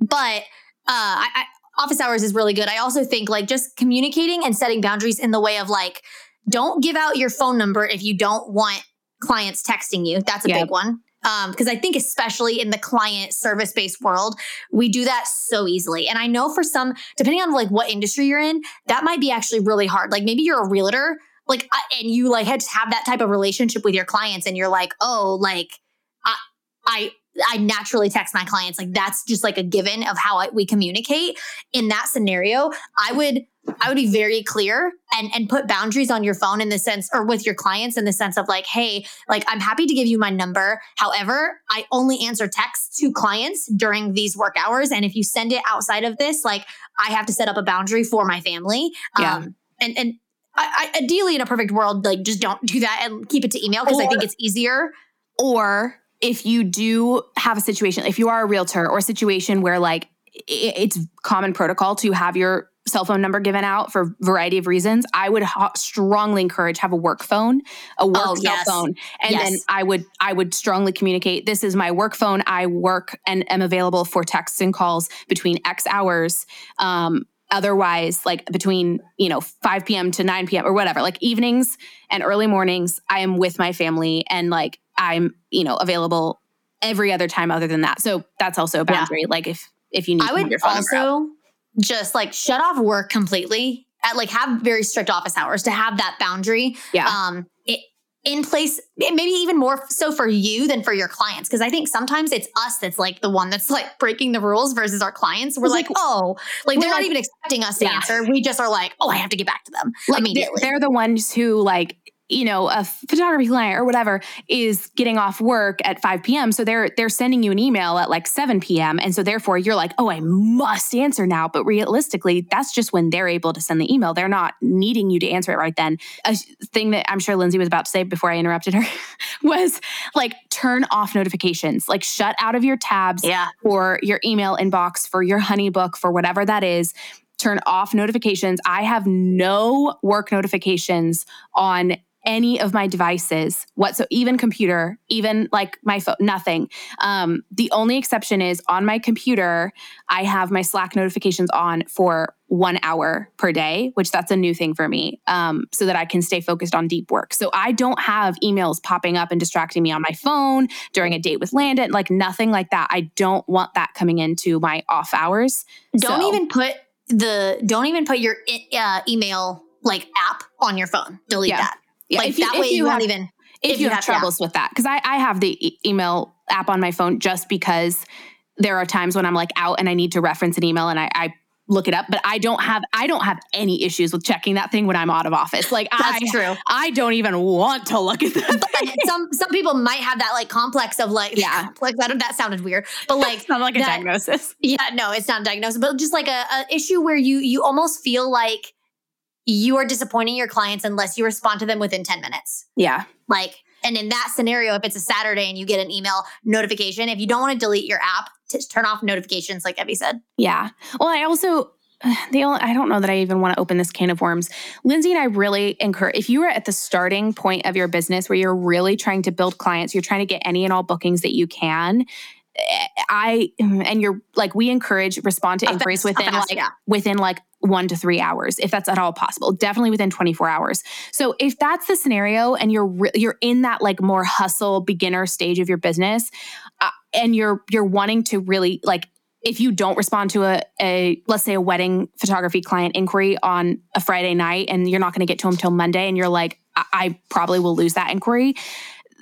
but 0.00 0.42
uh, 0.86 1.18
I, 1.24 1.28
I, 1.34 1.44
office 1.82 2.00
hours 2.00 2.22
is 2.22 2.32
really 2.32 2.54
good. 2.54 2.68
I 2.68 2.78
also 2.78 3.04
think 3.04 3.28
like 3.28 3.48
just 3.48 3.76
communicating 3.76 4.44
and 4.44 4.56
setting 4.56 4.80
boundaries 4.80 5.18
in 5.18 5.32
the 5.32 5.40
way 5.40 5.58
of 5.58 5.68
like, 5.68 6.02
don't 6.48 6.80
give 6.80 6.94
out 6.94 7.16
your 7.16 7.30
phone 7.30 7.58
number 7.58 7.84
if 7.84 8.04
you 8.04 8.16
don't 8.16 8.52
want 8.52 8.82
clients 9.20 9.62
texting 9.64 10.06
you. 10.06 10.20
That's 10.24 10.44
a 10.44 10.48
Yeah. 10.48 10.60
big 10.62 10.70
one 10.70 11.00
Um, 11.24 11.52
because 11.52 11.68
I 11.68 11.76
think 11.76 11.94
especially 11.94 12.60
in 12.60 12.70
the 12.70 12.78
client 12.78 13.32
service 13.32 13.72
based 13.72 14.00
world, 14.00 14.38
we 14.72 14.88
do 14.88 15.04
that 15.04 15.26
so 15.26 15.68
easily. 15.68 16.08
And 16.08 16.18
I 16.18 16.26
know 16.26 16.52
for 16.52 16.62
some, 16.62 16.94
depending 17.16 17.40
on 17.40 17.52
like 17.52 17.68
what 17.68 17.88
industry 17.88 18.26
you're 18.26 18.40
in, 18.40 18.62
that 18.86 19.04
might 19.04 19.20
be 19.20 19.30
actually 19.30 19.60
really 19.60 19.86
hard. 19.86 20.10
Like 20.10 20.24
maybe 20.24 20.42
you're 20.42 20.62
a 20.62 20.68
realtor, 20.68 21.18
like 21.46 21.68
and 21.98 22.10
you 22.10 22.30
like 22.30 22.46
had 22.46 22.60
to 22.60 22.70
have 22.70 22.90
that 22.90 23.04
type 23.06 23.20
of 23.20 23.30
relationship 23.30 23.84
with 23.84 23.94
your 23.94 24.04
clients, 24.04 24.46
and 24.46 24.56
you're 24.56 24.68
like, 24.68 24.94
oh, 25.00 25.38
like 25.40 25.70
I, 26.24 26.36
I. 26.86 27.10
I 27.48 27.56
naturally 27.56 28.10
text 28.10 28.34
my 28.34 28.44
clients 28.44 28.78
like 28.78 28.92
that's 28.92 29.24
just 29.24 29.42
like 29.42 29.56
a 29.56 29.62
given 29.62 30.02
of 30.02 30.18
how 30.18 30.36
I, 30.36 30.50
we 30.52 30.66
communicate. 30.66 31.38
In 31.72 31.88
that 31.88 32.08
scenario, 32.08 32.72
I 32.98 33.12
would 33.14 33.46
I 33.80 33.88
would 33.88 33.96
be 33.96 34.08
very 34.08 34.42
clear 34.42 34.92
and 35.12 35.30
and 35.34 35.48
put 35.48 35.68
boundaries 35.68 36.10
on 36.10 36.24
your 36.24 36.34
phone 36.34 36.60
in 36.60 36.68
the 36.68 36.78
sense 36.78 37.08
or 37.12 37.24
with 37.24 37.46
your 37.46 37.54
clients 37.54 37.96
in 37.96 38.04
the 38.04 38.12
sense 38.12 38.36
of 38.36 38.48
like, 38.48 38.66
hey, 38.66 39.06
like 39.28 39.44
I'm 39.46 39.60
happy 39.60 39.86
to 39.86 39.94
give 39.94 40.06
you 40.06 40.18
my 40.18 40.30
number. 40.30 40.80
However, 40.96 41.60
I 41.70 41.86
only 41.92 42.24
answer 42.24 42.48
texts 42.48 42.98
to 42.98 43.12
clients 43.12 43.70
during 43.72 44.14
these 44.14 44.36
work 44.36 44.56
hours. 44.56 44.90
And 44.90 45.04
if 45.04 45.14
you 45.14 45.22
send 45.22 45.52
it 45.52 45.62
outside 45.68 46.04
of 46.04 46.18
this, 46.18 46.44
like 46.44 46.66
I 46.98 47.12
have 47.12 47.26
to 47.26 47.32
set 47.32 47.48
up 47.48 47.56
a 47.56 47.62
boundary 47.62 48.04
for 48.04 48.24
my 48.24 48.40
family. 48.40 48.90
Yeah. 49.18 49.36
Um 49.36 49.54
and 49.80 49.96
and 49.96 50.14
I, 50.54 50.90
I, 50.94 51.04
ideally 51.04 51.34
in 51.34 51.40
a 51.40 51.46
perfect 51.46 51.70
world, 51.70 52.04
like 52.04 52.22
just 52.22 52.40
don't 52.40 52.60
do 52.66 52.80
that 52.80 53.00
and 53.04 53.28
keep 53.28 53.44
it 53.44 53.50
to 53.52 53.64
email 53.64 53.84
because 53.84 54.00
I 54.00 54.06
think 54.06 54.22
it's 54.22 54.36
easier. 54.38 54.90
or 55.38 55.96
if 56.20 56.46
you 56.46 56.62
do 56.62 57.22
have 57.36 57.58
a 57.58 57.60
situation, 57.60 58.06
if 58.06 58.18
you 58.18 58.28
are 58.28 58.42
a 58.42 58.46
realtor 58.46 58.88
or 58.88 58.98
a 58.98 59.02
situation 59.02 59.60
where 59.60 59.78
like 59.78 60.08
it's 60.46 60.98
common 61.22 61.52
protocol 61.52 61.96
to 61.96 62.12
have 62.12 62.36
your 62.36 62.68
cell 62.86 63.04
phone 63.04 63.20
number 63.20 63.38
given 63.40 63.64
out 63.64 63.92
for 63.92 64.02
a 64.02 64.14
variety 64.20 64.58
of 64.58 64.66
reasons, 64.66 65.06
I 65.14 65.28
would 65.28 65.42
ho- 65.42 65.70
strongly 65.76 66.42
encourage 66.42 66.78
have 66.78 66.92
a 66.92 66.96
work 66.96 67.22
phone, 67.22 67.62
a 67.98 68.06
work 68.06 68.16
Oh, 68.16 68.34
cell 68.34 68.54
yes. 68.54 68.66
phone, 68.66 68.94
and 69.22 69.34
then 69.38 69.58
I 69.68 69.82
would 69.82 70.04
I 70.20 70.32
would 70.32 70.52
strongly 70.54 70.92
communicate 70.92 71.46
this 71.46 71.62
is 71.62 71.76
my 71.76 71.90
work 71.92 72.14
phone. 72.14 72.42
I 72.46 72.66
work 72.66 73.18
and 73.26 73.50
am 73.50 73.62
available 73.62 74.04
for 74.04 74.24
texts 74.24 74.60
and 74.60 74.74
calls 74.74 75.08
between 75.28 75.58
X 75.64 75.86
hours. 75.86 76.44
Um, 76.78 77.24
otherwise, 77.50 78.24
like 78.26 78.46
between 78.46 79.00
you 79.18 79.28
know 79.28 79.40
5 79.40 79.84
p.m. 79.84 80.10
to 80.12 80.24
9 80.24 80.46
p.m. 80.48 80.66
or 80.66 80.72
whatever, 80.72 81.02
like 81.02 81.18
evenings 81.20 81.76
and 82.10 82.22
early 82.22 82.46
mornings, 82.46 83.00
I 83.08 83.20
am 83.20 83.36
with 83.36 83.58
my 83.58 83.72
family 83.72 84.24
and 84.28 84.50
like 84.50 84.78
I'm 84.98 85.34
you 85.50 85.62
know 85.64 85.76
available 85.76 86.40
every 86.80 87.12
other 87.12 87.28
time 87.28 87.50
other 87.52 87.68
than 87.68 87.82
that. 87.82 88.00
So 88.00 88.24
that's 88.40 88.58
also 88.58 88.80
a 88.80 88.84
Yeah. 88.84 89.00
boundary. 89.00 89.26
Like 89.28 89.46
if 89.46 89.70
if 89.92 90.08
you 90.08 90.16
need 90.16 90.24
I 90.24 90.28
to 90.28 90.34
would 90.34 90.50
your 90.50 90.58
phone 90.58 90.74
number 90.74 90.96
out. 90.96 91.06
also 91.08 91.28
just 91.80 92.14
like 92.14 92.32
shut 92.32 92.60
off 92.60 92.78
work 92.78 93.08
completely 93.10 93.86
at 94.04 94.16
like 94.16 94.30
have 94.30 94.60
very 94.62 94.82
strict 94.82 95.10
office 95.10 95.36
hours 95.36 95.62
to 95.62 95.70
have 95.70 95.96
that 95.98 96.16
boundary 96.20 96.76
Yeah. 96.92 97.06
um 97.06 97.46
it, 97.66 97.80
in 98.24 98.44
place 98.44 98.80
maybe 98.96 99.22
even 99.22 99.58
more 99.58 99.84
so 99.88 100.12
for 100.12 100.28
you 100.28 100.68
than 100.68 100.82
for 100.82 100.92
your 100.92 101.08
clients 101.08 101.48
because 101.48 101.60
i 101.60 101.68
think 101.70 101.88
sometimes 101.88 102.30
it's 102.30 102.46
us 102.56 102.78
that's 102.78 102.98
like 102.98 103.20
the 103.20 103.30
one 103.30 103.50
that's 103.50 103.68
like 103.70 103.86
breaking 103.98 104.32
the 104.32 104.40
rules 104.40 104.74
versus 104.74 105.00
our 105.02 105.10
clients 105.12 105.58
we're 105.58 105.68
like 105.68 105.88
like- 105.88 105.96
oh 105.98 106.36
like 106.66 106.78
they're 106.78 106.88
not 106.90 106.96
like- 106.96 107.04
even 107.06 107.16
expecting 107.16 107.64
us 107.64 107.78
to 107.78 107.84
Yeah. 107.86 107.92
answer 107.96 108.22
we 108.24 108.40
just 108.42 108.60
are 108.60 108.70
like 108.70 108.92
oh 109.00 109.08
i 109.08 109.16
have 109.16 109.30
to 109.30 109.36
get 109.36 109.46
back 109.46 109.64
to 109.64 109.72
them 109.72 109.92
like 110.08 110.20
immediately 110.20 110.60
they're 110.60 110.78
the 110.80 110.90
ones 110.90 111.32
who 111.32 111.60
like 111.62 111.96
you 112.28 112.44
know 112.44 112.68
a 112.68 112.84
photography 112.84 113.48
client 113.48 113.78
or 113.78 113.84
whatever 113.84 114.20
is 114.48 114.90
getting 114.96 115.18
off 115.18 115.40
work 115.40 115.80
at 115.84 116.00
5 116.00 116.22
p.m 116.22 116.52
so 116.52 116.64
they're 116.64 116.88
they're 116.96 117.08
sending 117.08 117.42
you 117.42 117.50
an 117.50 117.58
email 117.58 117.98
at 117.98 118.08
like 118.08 118.26
7 118.26 118.60
p.m 118.60 118.98
and 118.98 119.14
so 119.14 119.22
therefore 119.22 119.58
you're 119.58 119.74
like 119.74 119.92
oh 119.98 120.10
i 120.10 120.20
must 120.20 120.94
answer 120.94 121.26
now. 121.26 121.48
But 121.48 121.64
realistically 121.64 122.46
that's 122.50 122.72
just 122.72 122.92
when 122.92 123.10
they're 123.10 123.28
able 123.28 123.52
to 123.52 123.60
send 123.60 123.80
the 123.80 123.92
email. 123.92 124.14
They're 124.14 124.28
not 124.28 124.54
needing 124.60 125.10
you 125.10 125.18
to 125.20 125.28
answer 125.28 125.52
it 125.52 125.56
right 125.56 125.76
then. 125.76 125.98
A 126.24 126.36
thing 126.36 126.90
that 126.90 127.10
i'm 127.10 127.18
sure 127.18 127.36
lindsey 127.36 127.58
was 127.58 127.68
about 127.68 127.86
to 127.86 127.90
say 127.90 128.02
before 128.02 128.30
i 128.30 128.38
interrupted 128.38 128.74
her 128.74 128.84
was 129.42 129.80
like 130.14 130.34
turn 130.62 130.84
off 130.92 131.14
notifications. 131.14 131.88
Like 131.88 132.04
shut 132.04 132.36
out 132.38 132.54
of 132.54 132.62
your 132.62 132.76
tabs 132.76 133.24
yeah. 133.24 133.48
for 133.62 133.98
your 134.02 134.20
email 134.24 134.56
inbox, 134.56 135.08
for 135.08 135.22
your 135.22 135.40
honeybook, 135.40 135.96
for 135.96 136.12
whatever 136.12 136.44
that 136.44 136.62
is. 136.62 136.94
Turn 137.38 137.58
off 137.66 137.92
notifications. 137.92 138.60
I 138.64 138.82
have 138.82 139.06
no 139.06 139.96
work 140.02 140.30
notifications 140.30 141.26
on 141.54 141.96
any 142.24 142.60
of 142.60 142.72
my 142.72 142.86
devices 142.86 143.66
what 143.74 143.96
so 143.96 144.04
even 144.10 144.38
computer 144.38 144.98
even 145.08 145.48
like 145.52 145.78
my 145.82 145.98
phone 145.98 146.14
nothing 146.20 146.68
um, 147.00 147.42
the 147.50 147.70
only 147.72 147.96
exception 147.96 148.40
is 148.40 148.62
on 148.68 148.84
my 148.84 148.98
computer 148.98 149.72
i 150.08 150.22
have 150.22 150.50
my 150.50 150.62
slack 150.62 150.94
notifications 150.94 151.50
on 151.50 151.82
for 151.88 152.34
one 152.46 152.78
hour 152.82 153.30
per 153.38 153.50
day 153.50 153.90
which 153.94 154.10
that's 154.10 154.30
a 154.30 154.36
new 154.36 154.54
thing 154.54 154.74
for 154.74 154.88
me 154.88 155.20
um, 155.26 155.64
so 155.72 155.84
that 155.86 155.96
i 155.96 156.04
can 156.04 156.22
stay 156.22 156.40
focused 156.40 156.74
on 156.74 156.86
deep 156.86 157.10
work 157.10 157.34
so 157.34 157.50
i 157.52 157.72
don't 157.72 158.00
have 158.00 158.36
emails 158.42 158.82
popping 158.82 159.16
up 159.16 159.30
and 159.30 159.40
distracting 159.40 159.82
me 159.82 159.90
on 159.90 160.00
my 160.02 160.12
phone 160.12 160.68
during 160.92 161.12
a 161.12 161.18
date 161.18 161.40
with 161.40 161.52
landon 161.52 161.90
like 161.90 162.10
nothing 162.10 162.50
like 162.50 162.70
that 162.70 162.86
i 162.90 163.00
don't 163.16 163.48
want 163.48 163.72
that 163.74 163.90
coming 163.94 164.18
into 164.18 164.60
my 164.60 164.82
off 164.88 165.12
hours 165.14 165.64
Don't 165.96 166.20
So- 166.20 166.28
even 166.28 166.46
put 166.48 166.74
the 167.08 167.60
don't 167.66 167.86
even 167.86 168.04
put 168.06 168.20
your 168.20 168.36
uh, 168.72 169.00
email 169.08 169.62
like 169.82 170.06
app 170.16 170.44
on 170.60 170.78
your 170.78 170.86
phone. 170.86 171.18
Delete 171.28 171.50
Yeah. 171.50 171.56
that. 171.58 171.76
Yeah, 172.12 172.18
like 172.20 172.28
if 172.30 172.38
you- 172.38 172.44
that 172.46 172.54
if 172.54 172.60
way 172.60 172.68
you, 172.68 172.76
you 172.76 172.84
won't 172.84 173.02
have- 173.02 173.10
even. 173.10 173.28
if, 173.62 173.80
you, 173.80 173.88
have, 173.88 173.98
yeah. 173.98 174.00
troubles 174.14 174.38
with 174.40 174.52
that 174.54 174.70
because 174.70 174.86
I, 174.86 175.00
I 175.04 175.16
have 175.18 175.40
the 175.40 175.56
e- 175.66 175.78
email 175.86 176.34
app 176.50 176.68
on 176.68 176.80
my 176.80 176.90
phone 176.90 177.18
just 177.20 177.48
because 177.48 178.04
there 178.58 178.76
are 178.76 178.84
times 178.84 179.16
when 179.16 179.24
i'm 179.24 179.32
like 179.34 179.50
out 179.56 179.78
and 179.80 179.88
i 179.88 179.94
need 179.94 180.12
to 180.12 180.20
reference 180.20 180.58
an 180.58 180.64
email 180.64 180.88
and 180.90 181.00
i, 181.00 181.08
I 181.14 181.32
look 181.68 181.88
it 181.88 181.94
up 181.94 182.04
but 182.10 182.20
i 182.24 182.36
don't 182.38 182.60
have 182.62 182.82
i 182.92 183.06
don't 183.06 183.24
have 183.24 183.38
any 183.54 183.82
issues 183.84 184.12
with 184.12 184.22
checking 184.24 184.56
that 184.56 184.70
thing 184.70 184.86
when 184.86 184.94
i'm 184.96 185.08
out 185.08 185.24
of 185.24 185.32
office 185.32 185.72
like 185.72 185.88
I, 185.92 186.18
That's 186.20 186.32
true. 186.32 186.54
I 186.66 186.90
don't 186.90 187.14
even 187.14 187.38
want 187.40 187.86
to 187.86 187.98
look 188.00 188.22
at 188.22 188.34
that 188.34 188.96
some 189.06 189.28
some 189.32 189.48
people 189.50 189.72
might 189.74 190.00
have 190.00 190.18
that 190.18 190.32
like 190.34 190.48
complex 190.50 191.00
of 191.00 191.10
like 191.10 191.38
Yeah. 191.38 191.62
complex. 191.64 191.98
I 192.02 192.08
don't, 192.08 192.18
that 192.18 192.34
sounded 192.34 192.60
weird, 192.62 192.84
but 193.08 193.16
like 193.16 193.48
not 193.48 193.60
like 193.62 193.76
a 193.76 193.78
diagnosis 193.78 194.54
Yeah, 194.60 194.90
no, 194.92 195.12
it's 195.12 195.28
not 195.28 195.40
a 195.40 195.44
diagnosis 195.44 195.78
but 195.78 195.96
just 195.98 196.12
like 196.12 196.28
a, 196.28 196.44
a 196.52 196.66
issue 196.70 197.00
where 197.00 197.16
you 197.16 197.38
you 197.38 197.62
almost 197.62 198.02
feel 198.02 198.30
like 198.30 198.74
you 199.46 199.76
are 199.76 199.84
disappointing 199.84 200.36
your 200.36 200.48
clients 200.48 200.84
unless 200.84 201.18
you 201.18 201.24
respond 201.24 201.60
to 201.60 201.66
them 201.66 201.78
within 201.78 202.04
10 202.04 202.20
minutes. 202.20 202.66
yeah 202.76 203.04
Like, 203.28 203.56
and 203.84 203.96
in 203.96 204.08
that 204.10 204.32
scenario, 204.34 204.74
if 204.74 204.84
it's 204.84 204.96
a 204.96 205.00
Saturday 205.00 205.48
and 205.48 205.58
you 205.58 205.66
get 205.66 205.80
an 205.80 205.90
email 205.90 206.24
notification, 206.44 207.08
if 207.08 207.18
you 207.18 207.26
don't 207.26 207.40
want 207.40 207.52
to 207.52 207.58
delete 207.58 207.86
your 207.86 207.98
app, 208.00 208.30
to 208.52 208.68
turn 208.68 208.84
off 208.84 209.02
notifications, 209.02 209.64
like 209.64 209.80
Evie 209.80 209.94
said. 209.94 210.20
Yeah. 210.36 210.70
Well, 211.00 211.08
I 211.08 211.24
also 211.24 211.72
the 212.32 212.44
only, 212.44 212.60
I 212.60 212.72
don't 212.74 212.88
know 212.88 213.00
that 213.00 213.10
I 213.10 213.18
even 213.18 213.40
want 213.40 213.54
to 213.54 213.60
open 213.60 213.76
this 213.76 213.90
can 213.90 214.10
of 214.10 214.20
worms. 214.20 214.50
Lindsey 214.84 215.12
and 215.12 215.20
I 215.20 215.24
really 215.24 215.76
encourage 215.80 216.16
if 216.16 216.30
you 216.30 216.42
are 216.42 216.48
at 216.48 216.64
the 216.64 216.72
starting 216.72 217.32
point 217.32 217.66
of 217.66 217.76
your 217.76 217.88
business 217.88 218.28
where 218.28 218.36
you're 218.36 218.54
really 218.54 218.96
trying 218.96 219.22
to 219.22 219.32
build 219.32 219.58
clients, 219.58 219.94
you're 219.94 220.02
trying 220.02 220.20
to 220.20 220.26
get 220.26 220.42
any 220.44 220.64
and 220.64 220.72
all 220.72 220.82
bookings 220.82 221.22
that 221.22 221.34
you 221.34 221.46
can. 221.46 222.04
eh, 222.56 222.86
I 223.08 223.52
and 223.58 224.00
you're 224.00 224.20
like 224.36 224.54
we 224.54 224.70
encourage 224.70 225.18
respond 225.24 225.60
to 225.60 225.70
inquiries 225.70 226.04
within 226.04 226.26
fast, 226.26 226.50
like 226.50 226.58
yeah. 226.58 226.68
within 226.86 227.18
like 227.18 227.40
one 227.62 227.88
to 227.88 227.96
three 227.96 228.20
hours, 228.20 228.58
if 228.58 228.70
that's 228.70 228.88
at 228.88 228.98
all 228.98 229.12
possible. 229.12 229.52
Definitely 229.52 229.90
within 229.90 230.10
24 230.10 230.48
hours. 230.48 230.82
So 231.12 231.34
if 231.38 231.58
that's 231.58 231.86
the 231.86 231.96
scenario, 231.96 232.54
and 232.54 232.72
you're 232.72 232.86
re- 232.86 233.10
you're 233.14 233.38
in 233.40 233.62
that 233.62 233.80
like 233.80 234.00
more 234.00 234.24
hustle 234.24 234.80
beginner 234.80 235.26
stage 235.26 235.58
of 235.58 235.68
your 235.68 235.78
business, 235.78 236.30
uh, 236.80 236.90
and 237.14 237.34
you're 237.34 237.62
you're 237.70 237.84
wanting 237.84 238.24
to 238.24 238.40
really 238.40 238.80
like 238.82 239.08
if 239.42 239.60
you 239.60 239.72
don't 239.72 239.96
respond 239.96 240.30
to 240.30 240.44
a, 240.44 240.62
a 240.80 241.22
let's 241.26 241.44
say 241.44 241.54
a 241.54 241.60
wedding 241.60 242.08
photography 242.18 242.60
client 242.60 242.96
inquiry 242.96 243.38
on 243.42 243.80
a 243.94 244.00
Friday 244.00 244.34
night, 244.34 244.66
and 244.68 244.88
you're 244.90 245.00
not 245.00 245.14
going 245.14 245.26
to 245.26 245.30
get 245.30 245.38
to 245.40 245.46
them 245.46 245.56
till 245.56 245.70
Monday, 245.70 246.08
and 246.08 246.16
you're 246.16 246.28
like, 246.28 246.58
I, 246.76 246.84
I 246.92 247.20
probably 247.28 247.58
will 247.58 247.76
lose 247.76 247.94
that 247.94 248.10
inquiry. 248.10 248.54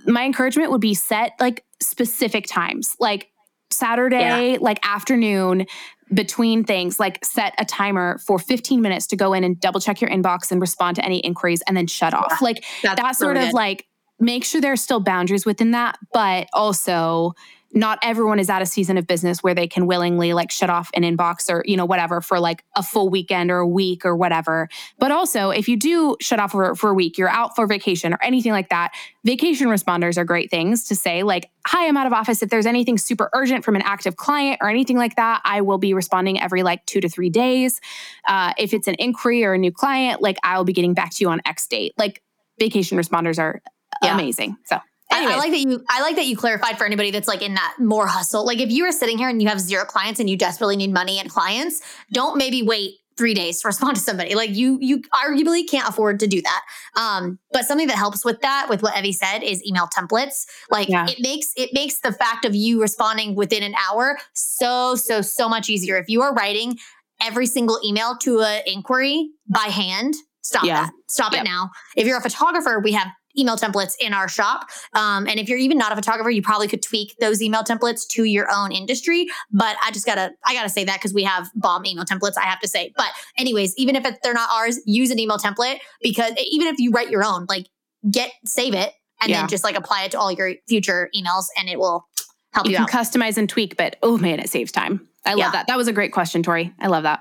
My 0.06 0.24
encouragement 0.24 0.70
would 0.70 0.80
be 0.80 0.94
set 0.94 1.32
like 1.38 1.64
specific 1.80 2.46
times, 2.46 2.96
like 2.98 3.28
Saturday, 3.70 4.58
like 4.58 4.78
afternoon 4.82 5.66
between 6.12 6.64
things, 6.64 6.98
like 6.98 7.24
set 7.24 7.54
a 7.58 7.64
timer 7.64 8.18
for 8.18 8.38
15 8.38 8.80
minutes 8.82 9.06
to 9.08 9.16
go 9.16 9.32
in 9.32 9.44
and 9.44 9.60
double 9.60 9.80
check 9.80 10.00
your 10.00 10.10
inbox 10.10 10.50
and 10.50 10.60
respond 10.60 10.96
to 10.96 11.04
any 11.04 11.18
inquiries 11.18 11.62
and 11.66 11.76
then 11.76 11.86
shut 11.86 12.14
off. 12.14 12.40
Like 12.42 12.64
that 12.82 13.16
sort 13.16 13.36
really 13.36 13.48
of 13.48 13.54
like 13.54 13.86
make 14.18 14.44
sure 14.44 14.60
there's 14.60 14.82
still 14.82 15.00
boundaries 15.00 15.46
within 15.46 15.70
that, 15.70 15.98
but 16.12 16.48
also 16.52 17.34
not 17.72 17.98
everyone 18.02 18.38
is 18.40 18.50
at 18.50 18.62
a 18.62 18.66
season 18.66 18.98
of 18.98 19.06
business 19.06 19.42
where 19.42 19.54
they 19.54 19.68
can 19.68 19.86
willingly 19.86 20.32
like 20.32 20.50
shut 20.50 20.68
off 20.70 20.90
an 20.94 21.02
inbox 21.04 21.48
or 21.48 21.62
you 21.66 21.76
know 21.76 21.84
whatever 21.84 22.20
for 22.20 22.40
like 22.40 22.64
a 22.74 22.82
full 22.82 23.08
weekend 23.08 23.50
or 23.50 23.58
a 23.58 23.66
week 23.68 24.04
or 24.04 24.16
whatever. 24.16 24.68
But 24.98 25.12
also 25.12 25.50
if 25.50 25.68
you 25.68 25.76
do 25.76 26.16
shut 26.20 26.40
off 26.40 26.50
for, 26.50 26.74
for 26.74 26.90
a 26.90 26.94
week 26.94 27.16
you're 27.16 27.28
out 27.28 27.54
for 27.54 27.66
vacation 27.68 28.12
or 28.12 28.18
anything 28.22 28.50
like 28.52 28.70
that 28.70 28.92
vacation 29.24 29.68
responders 29.68 30.16
are 30.18 30.24
great 30.24 30.50
things 30.50 30.84
to 30.88 30.96
say 30.96 31.22
like 31.22 31.50
hi 31.66 31.86
i'm 31.86 31.96
out 31.96 32.06
of 32.08 32.12
office. 32.12 32.42
If 32.42 32.50
there's 32.50 32.66
anything 32.66 32.98
super 32.98 33.30
urgent 33.34 33.64
from 33.64 33.76
an 33.76 33.82
active 33.82 34.16
client 34.16 34.58
or 34.60 34.68
anything 34.68 34.96
like 34.96 35.14
that 35.16 35.40
i 35.44 35.60
will 35.60 35.78
be 35.78 35.94
responding 35.94 36.40
every 36.40 36.62
like 36.62 36.84
two 36.86 37.00
to 37.00 37.08
three 37.08 37.30
days. 37.30 37.80
Uh, 38.26 38.52
if 38.58 38.74
it's 38.74 38.88
an 38.88 38.96
inquiry 38.98 39.44
or 39.44 39.52
a 39.54 39.58
new 39.58 39.72
client 39.72 40.20
like 40.20 40.38
i'll 40.42 40.64
be 40.64 40.72
getting 40.72 40.94
back 40.94 41.10
to 41.10 41.18
you 41.24 41.30
on 41.30 41.40
x 41.46 41.66
date. 41.68 41.92
Like 41.96 42.22
vacation 42.58 42.98
responders 42.98 43.38
are 43.38 43.62
Yeah. 44.02 44.14
amazing 44.14 44.56
so 44.64 44.78
I, 45.26 45.34
I 45.34 45.36
like 45.38 45.50
that 45.52 45.58
you 45.60 45.84
I 45.88 46.00
like 46.02 46.16
that 46.16 46.26
you 46.26 46.36
clarified 46.36 46.78
for 46.78 46.84
anybody 46.84 47.10
that's 47.10 47.28
like 47.28 47.42
in 47.42 47.54
that 47.54 47.76
more 47.78 48.06
hustle. 48.06 48.44
Like 48.44 48.60
if 48.60 48.70
you 48.70 48.84
are 48.86 48.92
sitting 48.92 49.18
here 49.18 49.28
and 49.28 49.40
you 49.42 49.48
have 49.48 49.60
zero 49.60 49.84
clients 49.84 50.20
and 50.20 50.28
you 50.28 50.36
desperately 50.36 50.76
need 50.76 50.92
money 50.92 51.18
and 51.18 51.30
clients, 51.30 51.80
don't 52.12 52.36
maybe 52.36 52.62
wait 52.62 52.94
three 53.18 53.34
days 53.34 53.60
to 53.60 53.68
respond 53.68 53.96
to 53.96 54.02
somebody. 54.02 54.34
Like 54.34 54.50
you 54.54 54.78
you 54.80 55.02
arguably 55.14 55.68
can't 55.68 55.88
afford 55.88 56.20
to 56.20 56.26
do 56.26 56.40
that. 56.42 56.62
Um, 56.96 57.38
but 57.52 57.64
something 57.66 57.86
that 57.88 57.96
helps 57.96 58.24
with 58.24 58.40
that, 58.40 58.66
with 58.70 58.82
what 58.82 58.96
Evie 58.98 59.12
said, 59.12 59.42
is 59.42 59.64
email 59.66 59.86
templates. 59.94 60.46
Like 60.70 60.88
Yeah. 60.88 61.06
it 61.08 61.18
makes 61.20 61.52
it 61.56 61.70
makes 61.74 62.00
the 62.00 62.12
fact 62.12 62.44
of 62.44 62.54
you 62.54 62.80
responding 62.80 63.34
within 63.34 63.62
an 63.62 63.74
hour 63.90 64.18
so, 64.32 64.94
so, 64.94 65.20
so 65.20 65.48
much 65.48 65.68
easier. 65.68 65.96
If 65.96 66.08
you 66.08 66.22
are 66.22 66.32
writing 66.34 66.78
every 67.22 67.46
single 67.46 67.78
email 67.84 68.16
to 68.22 68.40
an 68.40 68.62
inquiry 68.66 69.28
by 69.46 69.64
hand, 69.70 70.14
stop 70.40 70.64
Yeah. 70.64 70.84
that. 70.84 70.92
Stop 71.10 71.32
Yep. 71.34 71.42
it 71.42 71.44
now. 71.44 71.68
If 71.96 72.06
you're 72.06 72.16
a 72.16 72.22
photographer, 72.22 72.80
we 72.82 72.92
have 72.92 73.08
email 73.40 73.56
templates 73.56 73.94
in 73.98 74.12
our 74.12 74.28
shop. 74.28 74.66
Um, 74.92 75.26
and 75.26 75.40
if 75.40 75.48
you're 75.48 75.58
even 75.58 75.78
not 75.78 75.90
a 75.92 75.96
photographer, 75.96 76.30
you 76.30 76.42
probably 76.42 76.68
could 76.68 76.82
tweak 76.82 77.16
those 77.20 77.40
email 77.42 77.62
templates 77.62 78.06
to 78.08 78.24
your 78.24 78.48
own 78.54 78.70
industry. 78.72 79.26
But 79.50 79.76
I 79.84 79.90
just 79.90 80.06
gotta, 80.06 80.32
I 80.46 80.54
gotta 80.54 80.68
say 80.68 80.84
that 80.84 80.98
because 80.98 81.14
we 81.14 81.24
have 81.24 81.48
bomb 81.54 81.86
email 81.86 82.04
templates. 82.04 82.34
I 82.36 82.42
have 82.46 82.60
to 82.60 82.68
say. 82.68 82.92
But 82.96 83.08
anyways, 83.38 83.74
even 83.76 83.96
if 83.96 84.06
they're 84.22 84.34
not 84.34 84.50
ours, 84.52 84.78
use 84.86 85.10
an 85.10 85.18
email 85.18 85.38
template 85.38 85.78
because 86.02 86.32
even 86.50 86.68
if 86.68 86.78
you 86.78 86.90
write 86.92 87.10
your 87.10 87.24
own, 87.24 87.46
like 87.48 87.66
get 88.10 88.30
save 88.44 88.74
it 88.74 88.92
and 89.20 89.30
Yeah. 89.30 89.40
then 89.40 89.48
just 89.48 89.64
like 89.64 89.76
apply 89.76 90.04
it 90.04 90.12
to 90.12 90.18
all 90.20 90.30
your 90.30 90.52
future 90.68 91.10
emails, 91.16 91.46
and 91.58 91.68
it 91.68 91.78
will 91.78 92.06
help 92.52 92.66
you 92.66 92.72
you, 92.72 92.76
can 92.78 92.84
out. 92.84 92.90
customize 92.90 93.36
and 93.36 93.48
tweak, 93.48 93.76
but 93.76 93.96
oh 94.02 94.16
man, 94.18 94.38
it 94.40 94.48
saves 94.50 94.72
time. 94.72 95.06
I 95.24 95.30
love 95.34 95.38
Yeah. 95.38 95.50
that. 95.52 95.66
That 95.66 95.76
was 95.76 95.88
a 95.88 95.92
great 95.92 96.12
question, 96.12 96.42
Tori. 96.42 96.72
I 96.80 96.86
love 96.88 97.02
that. 97.04 97.20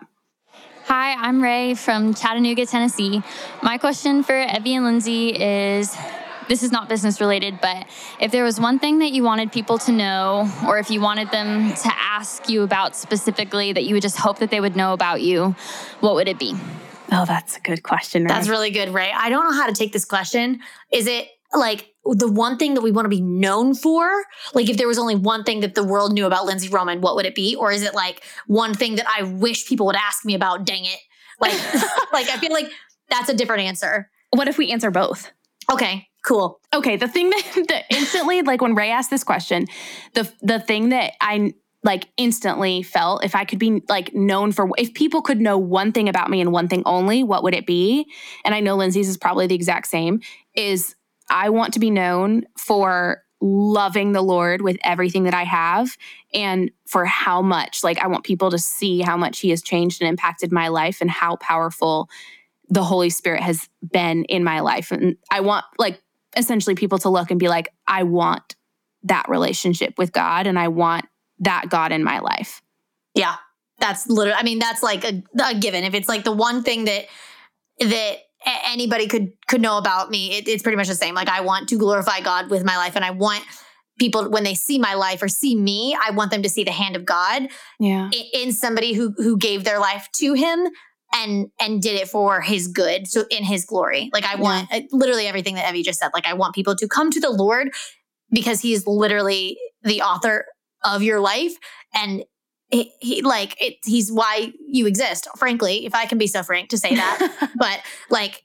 Hi, 0.91 1.13
I'm 1.13 1.39
Ray 1.39 1.75
from 1.75 2.15
Chattanooga, 2.15 2.65
Tennessee. 2.65 3.21
My 3.61 3.77
question 3.77 4.23
for 4.23 4.33
Evie 4.35 4.73
and 4.73 4.83
Lindsey 4.83 5.39
is 5.39 5.95
this 6.47 6.63
is 6.63 6.71
not 6.71 6.89
business 6.89 7.21
related, 7.21 7.61
but 7.61 7.85
if 8.19 8.31
there 8.31 8.43
was 8.43 8.59
one 8.59 8.79
thing 8.79 8.97
that 8.97 9.11
you 9.11 9.21
wanted 9.21 9.51
people 9.51 9.77
to 9.77 9.91
know, 9.91 10.51
or 10.67 10.79
if 10.79 10.89
you 10.89 10.99
wanted 10.99 11.29
them 11.29 11.71
to 11.75 11.91
ask 11.95 12.49
you 12.49 12.63
about 12.63 12.95
specifically 12.95 13.71
that 13.71 13.83
you 13.83 13.93
would 13.93 14.01
just 14.01 14.17
hope 14.17 14.39
that 14.39 14.49
they 14.49 14.59
would 14.59 14.75
know 14.75 14.93
about 14.93 15.21
you, 15.21 15.55
what 15.99 16.15
would 16.15 16.27
it 16.27 16.39
be? 16.39 16.55
Oh, 17.11 17.23
that's 17.23 17.55
a 17.55 17.59
good 17.59 17.83
question. 17.83 18.23
That's 18.23 18.49
really 18.49 18.71
good, 18.71 18.89
Ray. 18.89 19.11
I 19.15 19.29
don't 19.29 19.45
know 19.45 19.55
how 19.55 19.67
to 19.67 19.73
take 19.73 19.93
this 19.93 20.05
question. 20.05 20.59
Is 20.91 21.05
it 21.05 21.27
like 21.53 21.88
the 22.05 22.31
one 22.31 22.57
thing 22.57 22.73
that 22.73 22.81
we 22.81 22.91
want 22.91 23.05
to 23.05 23.09
be 23.09 23.21
known 23.21 23.75
for? 23.75 24.09
Like, 24.53 24.69
if 24.69 24.77
there 24.77 24.87
was 24.87 24.97
only 24.97 25.15
one 25.15 25.43
thing 25.43 25.59
that 25.61 25.75
the 25.75 25.83
world 25.83 26.13
knew 26.13 26.25
about 26.25 26.45
Lindsey 26.45 26.69
Roman, 26.69 27.01
what 27.01 27.15
would 27.15 27.25
it 27.25 27.35
be? 27.35 27.55
Or 27.55 27.71
is 27.71 27.83
it 27.83 27.93
like 27.93 28.23
one 28.47 28.73
thing 28.73 28.95
that 28.95 29.05
I 29.07 29.23
wish 29.23 29.67
people 29.67 29.85
would 29.87 29.95
ask 29.95 30.25
me 30.25 30.33
about? 30.33 30.65
Dang 30.65 30.85
it! 30.85 30.99
Like, 31.39 31.53
like 32.13 32.29
I 32.29 32.37
feel 32.37 32.51
like 32.51 32.69
that's 33.09 33.29
a 33.29 33.33
different 33.33 33.63
answer. 33.63 34.09
what 34.31 34.47
if 34.47 34.57
we 34.57 34.71
answer 34.71 34.91
both? 34.91 35.31
Okay, 35.71 36.07
cool. 36.25 36.59
Okay, 36.73 36.95
the 36.95 37.07
thing 37.07 37.29
that, 37.55 37.65
that 37.67 37.85
instantly, 37.89 38.41
like 38.41 38.61
when 38.61 38.75
Ray 38.75 38.91
asked 38.91 39.09
this 39.09 39.23
question, 39.23 39.67
the 40.13 40.31
the 40.41 40.59
thing 40.59 40.89
that 40.89 41.13
I 41.21 41.53
like 41.83 42.07
instantly 42.17 42.83
felt 42.83 43.23
if 43.23 43.35
I 43.35 43.45
could 43.45 43.59
be 43.59 43.81
like 43.87 44.13
known 44.13 44.51
for 44.51 44.69
if 44.77 44.93
people 44.93 45.21
could 45.21 45.39
know 45.39 45.57
one 45.57 45.93
thing 45.93 46.09
about 46.09 46.29
me 46.29 46.41
and 46.41 46.51
one 46.51 46.67
thing 46.67 46.83
only, 46.85 47.23
what 47.23 47.43
would 47.43 47.55
it 47.55 47.65
be? 47.65 48.05
And 48.43 48.53
I 48.53 48.59
know 48.59 48.75
Lindsey's 48.75 49.07
is 49.07 49.17
probably 49.17 49.47
the 49.47 49.55
exact 49.55 49.87
same. 49.87 50.19
Is 50.55 50.95
I 51.29 51.49
want 51.49 51.73
to 51.73 51.79
be 51.79 51.91
known 51.91 52.45
for 52.57 53.23
loving 53.41 54.11
the 54.11 54.21
Lord 54.21 54.61
with 54.61 54.77
everything 54.83 55.23
that 55.23 55.33
I 55.33 55.43
have 55.43 55.95
and 56.33 56.71
for 56.85 57.05
how 57.05 57.41
much 57.41 57.83
like 57.83 57.97
I 57.99 58.07
want 58.07 58.25
people 58.25 58.51
to 58.51 58.59
see 58.59 58.99
how 58.99 59.15
much 59.15 59.39
he 59.39 59.49
has 59.51 59.61
changed 59.61 60.01
and 60.01 60.09
impacted 60.09 60.51
my 60.51 60.67
life 60.67 60.99
and 60.99 61.09
how 61.09 61.37
powerful 61.37 62.09
the 62.69 62.83
Holy 62.83 63.09
Spirit 63.09 63.41
has 63.41 63.69
been 63.81 64.25
in 64.25 64.43
my 64.43 64.59
life. 64.59 64.91
And 64.91 65.15
I 65.31 65.39
want 65.39 65.65
like 65.77 66.01
essentially 66.35 66.75
people 66.75 66.97
to 66.99 67.09
look 67.09 67.31
and 67.31 67.39
be 67.39 67.47
like, 67.47 67.69
I 67.87 68.03
want 68.03 68.55
that 69.03 69.27
relationship 69.29 69.97
with 69.97 70.11
God 70.11 70.45
and 70.45 70.59
I 70.59 70.67
want 70.67 71.05
that 71.39 71.69
God 71.69 71.91
in 71.91 72.03
my 72.03 72.19
life. 72.19 72.61
Yeah, 73.15 73.35
that's 73.79 74.07
literally. 74.07 74.37
I 74.37 74.43
mean, 74.43 74.59
that's 74.59 74.83
like 74.83 75.03
a, 75.05 75.23
a 75.41 75.55
given. 75.55 75.83
If 75.83 75.93
it's 75.93 76.09
like 76.09 76.23
the 76.23 76.31
one 76.31 76.63
thing 76.63 76.85
that 76.85 77.05
that 77.79 78.17
anybody 78.45 79.07
could 79.07 79.31
could 79.47 79.61
know 79.61 79.77
about 79.77 80.09
me, 80.09 80.37
it, 80.37 80.47
it's 80.47 80.63
pretty 80.63 80.75
much 80.77 80.87
the 80.87 80.95
same. 80.95 81.15
Like 81.15 81.29
I 81.29 81.41
want 81.41 81.69
to 81.69 81.77
glorify 81.77 82.21
God 82.21 82.49
with 82.49 82.63
my 82.63 82.77
life, 82.77 82.95
and 82.95 83.05
I 83.05 83.11
want 83.11 83.43
people 83.99 84.29
when 84.29 84.43
they 84.43 84.55
see 84.55 84.79
my 84.79 84.93
life 84.93 85.21
or 85.21 85.27
see 85.27 85.55
me, 85.55 85.97
I 86.01 86.11
want 86.11 86.31
them 86.31 86.43
to 86.43 86.49
see 86.49 86.63
the 86.63 86.71
hand 86.71 86.95
of 86.95 87.05
God 87.05 87.49
Yeah. 87.79 88.09
in 88.33 88.53
somebody 88.53 88.93
who 88.93 89.13
who 89.17 89.37
gave 89.37 89.63
their 89.63 89.79
life 89.79 90.07
to 90.17 90.33
Him 90.33 90.67
and 91.13 91.49
and 91.59 91.81
did 91.81 91.99
it 91.99 92.07
for 92.07 92.39
his 92.41 92.67
good 92.67 93.07
so 93.07 93.25
in 93.31 93.43
his 93.43 93.65
glory 93.65 94.09
like 94.13 94.23
i 94.25 94.35
want 94.35 94.67
uh, 94.71 94.81
literally 94.91 95.25
everything 95.25 95.55
that 95.55 95.67
evie 95.67 95.81
just 95.81 95.99
said 95.99 96.09
like 96.13 96.27
i 96.27 96.33
want 96.33 96.53
people 96.53 96.75
to 96.75 96.87
come 96.87 97.09
to 97.09 97.19
the 97.19 97.29
lord 97.29 97.71
because 98.31 98.61
he's 98.61 98.85
literally 98.85 99.57
the 99.83 100.01
author 100.01 100.45
of 100.83 101.01
your 101.01 101.19
life 101.19 101.53
and 101.95 102.23
he, 102.69 102.91
he 102.99 103.21
like 103.21 103.55
it, 103.61 103.75
he's 103.85 104.11
why 104.11 104.51
you 104.67 104.85
exist 104.87 105.27
frankly 105.37 105.85
if 105.85 105.93
i 105.95 106.05
can 106.05 106.17
be 106.17 106.27
so 106.27 106.43
frank 106.43 106.69
to 106.69 106.77
say 106.77 106.95
that 106.95 107.51
but 107.57 107.79
like 108.09 108.43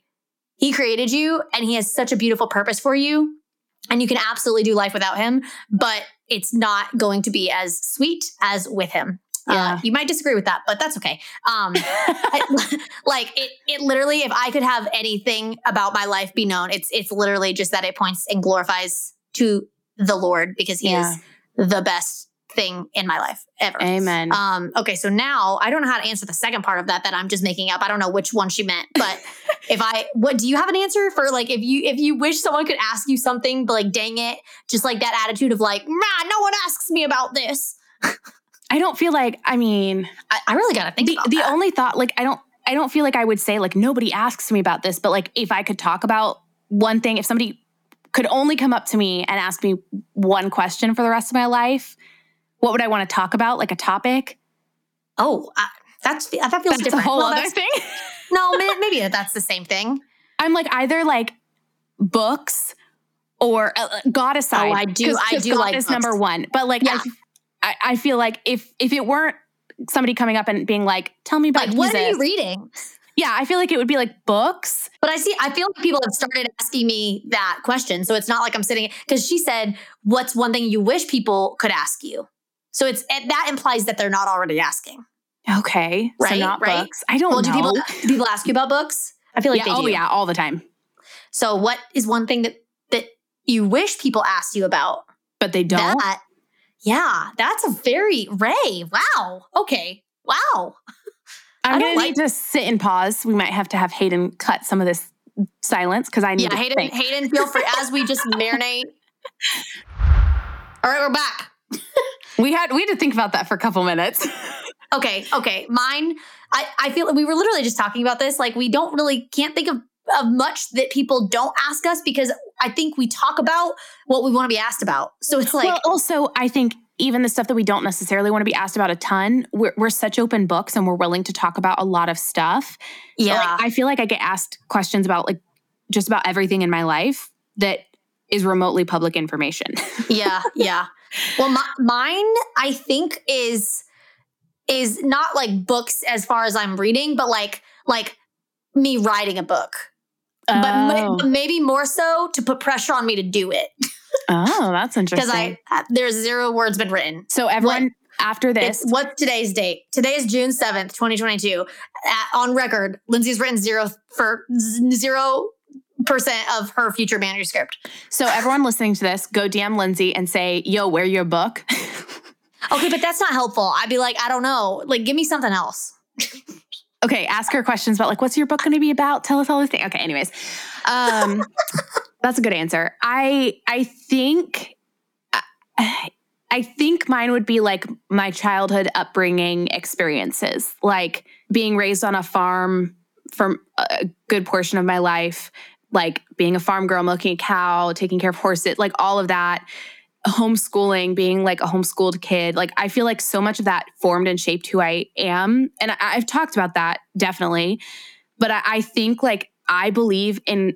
he 0.57 0.71
created 0.71 1.11
you 1.11 1.41
and 1.53 1.63
he 1.65 1.75
has 1.75 1.91
such 1.93 2.11
a 2.11 2.15
beautiful 2.15 2.47
purpose 2.47 2.79
for 2.79 2.95
you 2.95 3.37
and 3.89 4.01
you 4.01 4.07
can 4.07 4.17
absolutely 4.29 4.63
do 4.63 4.73
life 4.73 4.93
without 4.93 5.17
him 5.17 5.41
but 5.69 6.03
it's 6.27 6.53
not 6.53 6.97
going 6.97 7.21
to 7.21 7.29
be 7.29 7.51
as 7.51 7.79
sweet 7.81 8.23
as 8.41 8.67
with 8.69 8.89
him 8.91 9.19
Yeah. 9.47 9.73
uh, 9.75 9.79
you 9.83 9.91
might 9.91 10.07
disagree 10.07 10.33
with 10.33 10.45
that, 10.45 10.61
but 10.65 10.79
that's 10.79 10.97
okay. 10.97 11.19
Um, 11.47 11.73
I- 11.75 12.77
like 13.05 13.31
it, 13.37 13.51
it 13.67 13.79
literally, 13.81 14.21
if 14.23 14.31
I 14.31 14.49
could 14.49 14.63
have 14.63 14.87
anything 14.91 15.57
about 15.67 15.93
my 15.93 16.05
life 16.05 16.33
be 16.33 16.45
known, 16.45 16.71
it's 16.71 16.89
it's 16.91 17.11
literally 17.11 17.53
just 17.53 17.71
that 17.71 17.83
it 17.85 17.95
points 17.95 18.25
and 18.27 18.41
glorifies 18.41 19.13
to 19.33 19.67
the 19.97 20.15
Lord 20.15 20.55
because 20.57 20.79
He 20.79 20.89
Yeah. 20.89 21.11
is 21.11 21.69
the 21.69 21.81
best 21.83 22.27
thing 22.55 22.87
in 22.93 23.05
my 23.05 23.19
life 23.19 23.45
ever. 23.59 23.77
Amen. 23.81 24.31
Um, 24.33 24.71
okay, 24.75 24.95
so 24.95 25.09
now 25.09 25.59
I 25.61 25.69
don't 25.69 25.81
know 25.81 25.89
how 25.89 25.99
to 25.99 26.07
answer 26.07 26.25
the 26.25 26.33
second 26.33 26.63
part 26.63 26.79
of 26.79 26.87
that 26.87 27.03
that 27.03 27.13
I'm 27.13 27.27
just 27.27 27.43
making 27.43 27.69
up. 27.69 27.81
I 27.81 27.87
don't 27.87 27.99
know 27.99 28.09
which 28.09 28.33
one 28.33 28.49
she 28.49 28.63
meant, 28.63 28.87
but 28.95 29.21
if 29.69 29.81
I 29.81 30.05
what 30.13 30.37
do 30.37 30.47
you 30.47 30.55
have 30.55 30.69
an 30.69 30.75
answer 30.75 31.11
for 31.11 31.29
like 31.31 31.49
if 31.49 31.61
you 31.61 31.83
if 31.83 31.97
you 31.97 32.15
wish 32.15 32.39
someone 32.39 32.65
could 32.65 32.77
ask 32.81 33.07
you 33.07 33.17
something, 33.17 33.65
but 33.65 33.73
like 33.73 33.91
dang 33.91 34.17
it, 34.17 34.39
just 34.69 34.83
like 34.83 34.99
that 35.01 35.25
attitude 35.27 35.51
of 35.51 35.59
like, 35.59 35.83
nah, 35.87 36.29
no 36.29 36.39
one 36.39 36.53
asks 36.65 36.89
me 36.89 37.03
about 37.03 37.33
this. 37.33 37.77
I 38.71 38.79
don't 38.79 38.97
feel 38.97 39.13
like, 39.13 39.39
I 39.45 39.57
mean, 39.57 40.09
I, 40.31 40.39
I 40.47 40.53
really 40.55 40.73
gotta 40.73 40.91
think 40.91 41.07
the, 41.07 41.13
about 41.15 41.29
the 41.29 41.37
that. 41.37 41.51
only 41.51 41.71
thought, 41.71 41.97
like, 41.97 42.13
I 42.17 42.23
don't, 42.23 42.39
I 42.65 42.73
don't 42.73 42.91
feel 42.91 43.03
like 43.03 43.15
I 43.15 43.23
would 43.23 43.39
say, 43.39 43.59
like, 43.59 43.75
nobody 43.75 44.11
asks 44.11 44.51
me 44.51 44.59
about 44.59 44.81
this, 44.81 44.99
but 44.99 45.11
like, 45.11 45.31
if 45.35 45.51
I 45.51 45.63
could 45.63 45.77
talk 45.77 46.03
about 46.03 46.41
one 46.69 46.99
thing, 46.99 47.17
if 47.17 47.25
somebody 47.25 47.61
could 48.11 48.25
only 48.27 48.55
come 48.55 48.73
up 48.73 48.85
to 48.87 48.97
me 48.97 49.23
and 49.25 49.39
ask 49.39 49.61
me 49.63 49.75
one 50.13 50.49
question 50.49 50.95
for 50.95 51.03
the 51.03 51.09
rest 51.09 51.29
of 51.29 51.35
my 51.35 51.45
life, 51.45 51.95
what 52.59 52.71
would 52.71 52.81
I 52.81 52.87
want 52.87 53.07
to 53.09 53.13
talk 53.13 53.33
about? 53.33 53.57
Like 53.57 53.71
a 53.71 53.75
topic? 53.75 54.37
Oh, 55.17 55.51
I, 55.55 55.67
that's 56.03 56.27
that 56.27 56.49
feels 56.51 56.63
That's 56.63 56.83
different. 56.83 57.05
a 57.05 57.09
whole 57.09 57.19
Well, 57.19 57.33
other 57.33 57.49
thing. 57.49 57.67
No, 58.31 58.57
maybe 58.79 58.99
that's 59.07 59.33
the 59.33 59.39
same 59.41 59.63
thing. 59.65 59.99
I'm 60.39 60.51
like 60.51 60.67
either 60.73 61.03
like 61.05 61.33
books 61.99 62.75
or 63.39 63.71
uh, 63.77 63.87
uh, 63.91 63.99
God 64.11 64.35
aside. 64.35 64.69
Oh, 64.69 64.73
I 64.73 64.85
do- 64.85 65.05
'cause- 65.05 65.15
I 65.27 65.35
'cause 65.35 65.43
do 65.43 65.51
God 65.53 65.59
like 65.59 65.75
is 65.75 65.85
books. 65.85 65.91
number 65.91 66.17
one. 66.17 66.47
But 66.51 66.67
like, 66.67 66.83
Yeah. 66.83 66.99
I, 67.63 67.69
I, 67.69 67.75
I 67.91 67.95
feel 67.95 68.17
like 68.17 68.39
if 68.45 68.71
if 68.79 68.91
it 68.93 69.05
weren't 69.05 69.35
somebody 69.89 70.13
coming 70.13 70.37
up 70.37 70.47
and 70.47 70.65
being 70.65 70.85
like, 70.85 71.13
"Tell 71.23 71.39
me 71.39 71.49
about 71.49 71.67
Like, 71.69 71.77
what 71.77 71.95
are 71.95 72.09
you 72.09 72.17
reading? 72.19 72.69
yeah, 73.15 73.29
I 73.39 73.45
feel 73.45 73.57
like 73.57 73.71
it 73.71 73.77
would 73.77 73.87
be 73.87 73.95
like 73.97 74.25
books. 74.25 74.89
But 75.01 75.09
I 75.11 75.17
see, 75.17 75.33
I 75.39 75.49
feel 75.51 75.67
like 75.73 75.83
people 75.83 76.01
have 76.03 76.13
started 76.13 76.49
asking 76.59 76.87
me 76.87 77.25
that 77.29 77.59
question. 77.63 78.03
So 78.05 78.15
it's 78.15 78.27
not 78.27 78.41
like 78.41 78.55
I'm 78.55 78.63
sitting 78.63 78.89
because 79.07 79.25
she 79.25 79.37
said, 79.37 79.77
"What's 80.03 80.35
one 80.35 80.51
thing 80.51 80.65
you 80.69 80.81
wish 80.81 81.07
people 81.07 81.55
could 81.59 81.71
ask 81.71 82.03
you?" 82.03 82.27
So 82.75 82.85
it's 82.85 83.03
it, 83.09 83.29
that 83.29 83.47
implies 83.49 83.85
that 83.85 83.97
they're 83.97 84.09
not 84.09 84.27
already 84.27 84.59
asking. 84.59 85.05
Okay, 85.59 86.11
so 86.19 86.25
Right, 86.25 86.39
not 86.41 86.59
right. 86.59 86.81
books. 86.83 87.03
I 87.07 87.17
don't 87.17 87.31
Well, 87.31 87.41
know. 87.41 87.49
do 87.49 87.53
people 87.53 87.73
do 88.01 88.07
people 88.09 88.27
ask 88.27 88.45
you 88.47 88.51
about 88.51 88.67
books? 88.67 89.13
I 89.33 89.39
feel 89.39 89.53
like 89.53 89.59
yeah, 89.59 89.73
they 89.73 89.79
oh 89.79 89.81
do. 89.85 89.89
yeah, 89.91 90.07
all 90.09 90.25
the 90.25 90.33
time. 90.33 90.61
So 91.31 91.55
what 91.55 91.77
is 91.93 92.05
one 92.05 92.27
thing 92.27 92.41
that 92.41 92.55
that 92.91 93.05
you 93.45 93.65
wish 93.65 93.97
people 93.97 94.25
asked 94.25 94.55
you 94.55 94.65
about? 94.65 95.03
But 95.39 95.53
they 95.53 95.63
don't. 95.63 95.97
That, 95.99 96.21
yeah, 96.81 97.29
that's 97.37 97.65
a 97.65 97.69
very 97.71 98.27
Ray. 98.29 98.83
Wow. 98.91 99.45
Okay. 99.55 100.03
Wow. 100.25 100.75
I 101.63 101.69
I'm 101.71 101.79
don't 101.79 101.91
gonna 101.91 101.95
like- 101.95 102.17
need 102.17 102.23
to 102.23 102.27
sit 102.29 102.63
and 102.67 102.77
pause. 102.79 103.25
We 103.25 103.33
might 103.35 103.53
have 103.53 103.69
to 103.69 103.77
have 103.77 103.93
Hayden 103.93 104.31
cut 104.31 104.65
some 104.65 104.81
of 104.81 104.87
this 104.87 105.09
silence 105.61 106.07
because 106.09 106.23
I 106.25 106.35
need 106.35 106.43
Yeah, 106.43 106.49
to 106.49 106.57
Hayden. 106.57 106.75
think. 106.75 106.93
Hayden, 106.93 107.29
feel 107.29 107.47
free 107.47 107.63
as 107.79 107.91
we 107.91 108.05
just 108.05 108.21
marinate. 108.33 108.83
All 110.83 110.91
right, 110.91 110.99
we're 111.01 111.13
back. 111.13 111.51
We 112.37 112.51
had 112.51 112.71
we 112.71 112.81
had 112.81 112.89
to 112.89 112.95
think 112.95 113.13
about 113.13 113.33
that 113.33 113.47
for 113.47 113.53
a 113.53 113.59
couple 113.59 113.83
minutes. 113.83 114.27
Okay, 114.93 115.25
okay. 115.33 115.65
Mine, 115.67 116.15
I, 116.53 116.65
I 116.79 116.89
feel 116.91 117.13
we 117.13 117.25
were 117.25 117.33
literally 117.33 117.63
just 117.63 117.77
talking 117.77 118.01
about 118.01 118.19
this. 118.19 118.39
Like 118.39 118.55
we 118.55 118.69
don't 118.69 118.93
really 118.93 119.27
can't 119.31 119.55
think 119.55 119.67
of, 119.67 119.77
of 120.19 120.31
much 120.31 120.69
that 120.71 120.89
people 120.89 121.27
don't 121.27 121.53
ask 121.67 121.85
us 121.85 122.01
because 122.05 122.31
I 122.61 122.69
think 122.69 122.97
we 122.97 123.07
talk 123.07 123.39
about 123.39 123.73
what 124.05 124.23
we 124.23 124.31
want 124.31 124.45
to 124.45 124.53
be 124.53 124.57
asked 124.57 124.81
about. 124.81 125.13
So 125.21 125.39
it's 125.39 125.53
like 125.53 125.65
well, 125.65 125.81
also, 125.85 126.29
I 126.35 126.47
think 126.47 126.75
even 126.97 127.23
the 127.23 127.29
stuff 127.29 127.47
that 127.47 127.55
we 127.55 127.63
don't 127.63 127.83
necessarily 127.83 128.31
want 128.31 128.41
to 128.41 128.45
be 128.45 128.53
asked 128.53 128.77
about 128.77 128.89
a 128.89 128.95
ton, 128.95 129.47
we're, 129.51 129.73
we're 129.75 129.89
such 129.89 130.17
open 130.17 130.47
books 130.47 130.75
and 130.75 130.87
we're 130.87 130.95
willing 130.95 131.23
to 131.25 131.33
talk 131.33 131.57
about 131.57 131.81
a 131.81 131.85
lot 131.85 132.07
of 132.07 132.17
stuff. 132.17 132.77
yeah. 133.17 133.33
Like, 133.33 133.63
I 133.63 133.69
feel 133.69 133.85
like 133.85 133.99
I 133.99 134.05
get 134.05 134.21
asked 134.21 134.59
questions 134.69 135.05
about 135.05 135.27
like 135.27 135.41
just 135.91 136.07
about 136.07 136.25
everything 136.25 136.61
in 136.61 136.69
my 136.69 136.83
life 136.83 137.29
that 137.57 137.79
is 138.29 138.45
remotely 138.45 138.85
public 138.85 139.15
information. 139.15 139.73
yeah, 140.09 140.41
yeah. 140.55 140.85
Well, 141.37 141.49
my, 141.49 141.65
mine 141.79 142.33
I 142.57 142.73
think 142.73 143.21
is 143.27 143.83
is 144.67 145.01
not 145.03 145.35
like 145.35 145.65
books 145.65 146.03
as 146.07 146.25
far 146.25 146.45
as 146.45 146.55
I'm 146.55 146.75
reading, 146.77 147.15
but 147.15 147.29
like 147.29 147.61
like 147.87 148.17
me 148.73 148.97
writing 148.97 149.37
a 149.37 149.43
book. 149.43 149.73
But 150.47 150.63
oh. 150.63 151.17
but 151.17 151.27
maybe 151.27 151.59
more 151.59 151.85
so 151.85 152.29
to 152.33 152.41
put 152.41 152.59
pressure 152.59 152.93
on 152.93 153.05
me 153.05 153.15
to 153.15 153.23
do 153.23 153.51
it 153.51 153.69
oh, 154.29 154.71
that's 154.71 154.97
interesting. 154.97 155.29
because. 155.29 155.57
I 155.69 155.83
there's 155.89 156.15
zero 156.15 156.51
words 156.51 156.77
been 156.77 156.89
written. 156.89 157.25
so 157.29 157.47
everyone 157.47 157.91
after 158.19 158.53
this, 158.53 158.81
It's 158.81 158.91
what's 158.91 159.19
today's 159.19 159.51
date? 159.51 159.83
Today 159.91 160.15
is 160.15 160.25
June 160.25 160.51
7th, 160.51 160.93
2022. 160.93 161.65
At, 162.05 162.27
on 162.33 162.55
record, 162.55 163.01
Lindsey's 163.09 163.41
written 163.41 163.57
zero 163.57 163.89
for 164.15 164.45
zero 164.91 165.49
percent 166.05 166.47
of 166.59 166.69
her 166.71 166.91
future 166.91 167.19
manuscript. 167.19 167.77
so 168.09 168.25
everyone 168.27 168.63
listening 168.63 168.93
to 168.95 169.01
this, 169.01 169.27
go 169.27 169.47
DM 169.49 169.77
Lindsey 169.77 170.15
and 170.15 170.29
say, 170.29 170.61
"Yo, 170.65 170.87
where 170.87 171.05
your 171.05 171.25
book?" 171.25 171.63
Okay, 172.71 172.89
but 172.89 172.99
that's 172.99 173.19
not 173.21 173.31
helpful. 173.31 173.71
I'd 173.75 173.89
be 173.89 173.99
like, 173.99 174.15
I 174.19 174.27
don't 174.27 174.41
know. 174.41 174.81
Like, 174.87 175.03
give 175.03 175.15
me 175.15 175.23
something 175.23 175.51
else. 175.51 175.93
okay, 177.03 177.27
ask 177.27 177.53
her 177.53 177.61
questions 177.61 177.97
about 177.99 178.09
like, 178.09 178.21
"What's 178.23 178.35
your 178.37 178.47
book 178.47 178.63
going 178.63 178.73
to 178.73 178.79
be 178.79 178.89
about?" 178.89 179.23
Tell 179.23 179.39
us 179.39 179.51
all 179.51 179.59
these 179.59 179.69
things. 179.69 179.85
Okay, 179.85 179.99
anyways, 179.99 180.31
um, 180.91 181.43
that's 182.23 182.39
a 182.39 182.41
good 182.41 182.53
answer. 182.53 182.95
I 183.03 183.59
I 183.67 183.83
think. 183.83 184.75
I- 185.77 186.09
I 186.51 186.61
think 186.61 187.09
mine 187.09 187.31
would 187.33 187.45
be 187.45 187.59
like 187.59 187.85
my 188.09 188.31
childhood 188.31 188.87
upbringing 188.95 189.67
experiences, 189.71 190.73
like 190.81 191.25
being 191.51 191.75
raised 191.75 192.03
on 192.05 192.15
a 192.15 192.23
farm 192.23 192.95
for 193.33 193.57
a 193.77 194.05
good 194.29 194.45
portion 194.45 194.77
of 194.77 194.85
my 194.85 194.99
life, 194.99 195.51
like 195.91 196.21
being 196.37 196.55
a 196.55 196.59
farm 196.59 196.87
girl, 196.87 197.03
milking 197.03 197.33
a 197.33 197.37
cow, 197.37 197.93
taking 197.93 198.19
care 198.19 198.29
of 198.29 198.35
horses, 198.35 198.77
like 198.77 198.91
all 198.99 199.19
of 199.19 199.27
that, 199.29 199.65
homeschooling, 200.27 201.15
being 201.15 201.43
like 201.43 201.61
a 201.61 201.65
homeschooled 201.65 202.21
kid. 202.21 202.55
Like 202.55 202.71
I 202.77 202.87
feel 202.87 203.05
like 203.05 203.21
so 203.21 203.41
much 203.41 203.59
of 203.59 203.65
that 203.65 203.85
formed 203.97 204.27
and 204.27 204.39
shaped 204.39 204.67
who 204.67 204.81
I 204.81 205.05
am. 205.17 205.69
And 205.79 205.91
I, 205.91 205.97
I've 205.99 206.25
talked 206.25 206.55
about 206.55 206.73
that 206.73 206.99
definitely. 207.15 207.79
But 208.37 208.51
I, 208.51 208.61
I 208.65 208.81
think 208.81 209.23
like 209.23 209.49
I 209.67 209.91
believe 209.91 210.39
in 210.45 210.75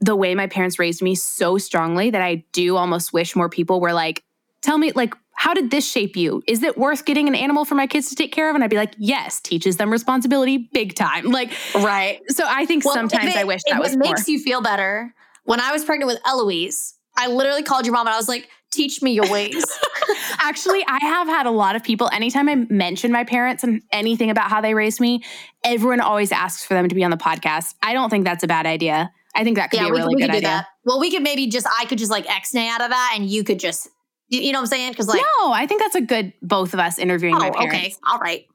the 0.00 0.16
way 0.16 0.34
my 0.34 0.46
parents 0.46 0.78
raised 0.78 1.02
me 1.02 1.14
so 1.14 1.58
strongly 1.58 2.10
that 2.10 2.22
I 2.22 2.44
do 2.52 2.76
almost 2.76 3.12
wish 3.12 3.36
more 3.36 3.48
people 3.48 3.80
were 3.80 3.92
like, 3.92 4.22
tell 4.62 4.78
me 4.78 4.92
like 4.92 5.14
how 5.34 5.54
did 5.54 5.70
this 5.70 5.90
shape 5.90 6.16
you 6.16 6.42
is 6.46 6.62
it 6.62 6.76
worth 6.76 7.04
getting 7.06 7.26
an 7.28 7.34
animal 7.34 7.64
for 7.64 7.74
my 7.74 7.86
kids 7.86 8.08
to 8.10 8.14
take 8.14 8.30
care 8.32 8.48
of 8.50 8.54
and 8.54 8.62
i'd 8.62 8.70
be 8.70 8.76
like 8.76 8.94
yes 8.98 9.40
teaches 9.40 9.76
them 9.78 9.90
responsibility 9.90 10.68
big 10.72 10.94
time 10.94 11.24
like 11.30 11.50
Right. 11.74 12.20
so 12.28 12.44
i 12.46 12.66
think 12.66 12.84
Well, 12.84 12.94
sometimes 12.94 13.34
it- 13.34 13.36
i 13.36 13.44
wish 13.44 13.62
if 13.66 13.72
that 13.72 13.80
was 13.80 13.92
it 13.94 13.98
more 13.98 14.12
makes 14.12 14.28
you 14.28 14.38
feel 14.38 14.60
better. 14.60 15.14
When 15.44 15.58
I 15.60 15.72
was 15.72 15.84
pregnant 15.84 16.06
with 16.06 16.20
Eloise, 16.26 16.94
I 17.16 17.26
literally 17.28 17.62
called 17.62 17.86
your 17.86 17.94
mom 17.94 18.06
and 18.06 18.14
I 18.14 18.18
was 18.18 18.28
like, 18.28 18.48
teach 18.70 19.02
me 19.02 19.12
your 19.12 19.28
ways. 19.30 19.64
actually 20.42 20.84
i 20.86 20.98
have 21.00 21.26
had 21.26 21.46
a 21.46 21.50
lot 21.50 21.74
of 21.76 21.82
people 21.82 22.08
anytime 22.12 22.48
i 22.48 22.54
mention 22.54 23.10
my 23.12 23.24
parents 23.24 23.62
and 23.64 23.82
anything 23.92 24.30
about 24.30 24.48
how 24.50 24.60
they 24.60 24.74
raised 24.74 25.00
me 25.00 25.22
everyone 25.64 26.00
always 26.00 26.30
asks 26.32 26.64
for 26.64 26.74
them 26.74 26.88
to 26.88 26.94
be 26.94 27.02
on 27.04 27.10
the 27.10 27.16
podcast 27.16 27.74
i 27.82 27.92
don't 27.92 28.10
think 28.10 28.24
that's 28.24 28.42
a 28.44 28.46
bad 28.46 28.66
idea 28.66 29.10
i 29.34 29.42
think 29.44 29.56
that 29.56 29.70
could 29.70 29.78
yeah, 29.80 29.84
be 29.86 29.90
a 29.90 29.92
we, 29.92 29.98
really 29.98 30.14
we 30.16 30.22
good 30.22 30.26
could 30.30 30.32
do 30.32 30.38
idea 30.38 30.48
that. 30.48 30.66
Well, 30.84 30.98
we 31.00 31.10
could 31.10 31.22
maybe 31.22 31.46
just, 31.46 31.66
I 31.78 31.84
could 31.84 31.98
just 31.98 32.10
like 32.10 32.28
X-nay 32.28 32.68
out 32.68 32.80
of 32.80 32.88
that 32.90 33.12
and 33.14 33.28
you 33.28 33.44
could 33.44 33.58
just, 33.60 33.88
you, 34.30 34.40
you 34.40 34.52
know 34.52 34.58
what 34.58 34.62
I'm 34.62 34.66
saying? 34.68 34.92
Because 34.92 35.08
like, 35.08 35.20
no 35.20 35.52
i 35.52 35.66
think 35.66 35.80
that's 35.80 35.94
a 35.94 36.00
good 36.00 36.32
both 36.42 36.72
of 36.74 36.80
us 36.80 36.98
interviewing 36.98 37.36
my 37.36 37.50
oh, 37.50 37.52
parents 37.52 37.76
okay. 37.76 37.94
All 38.06 38.18
right. 38.18 38.46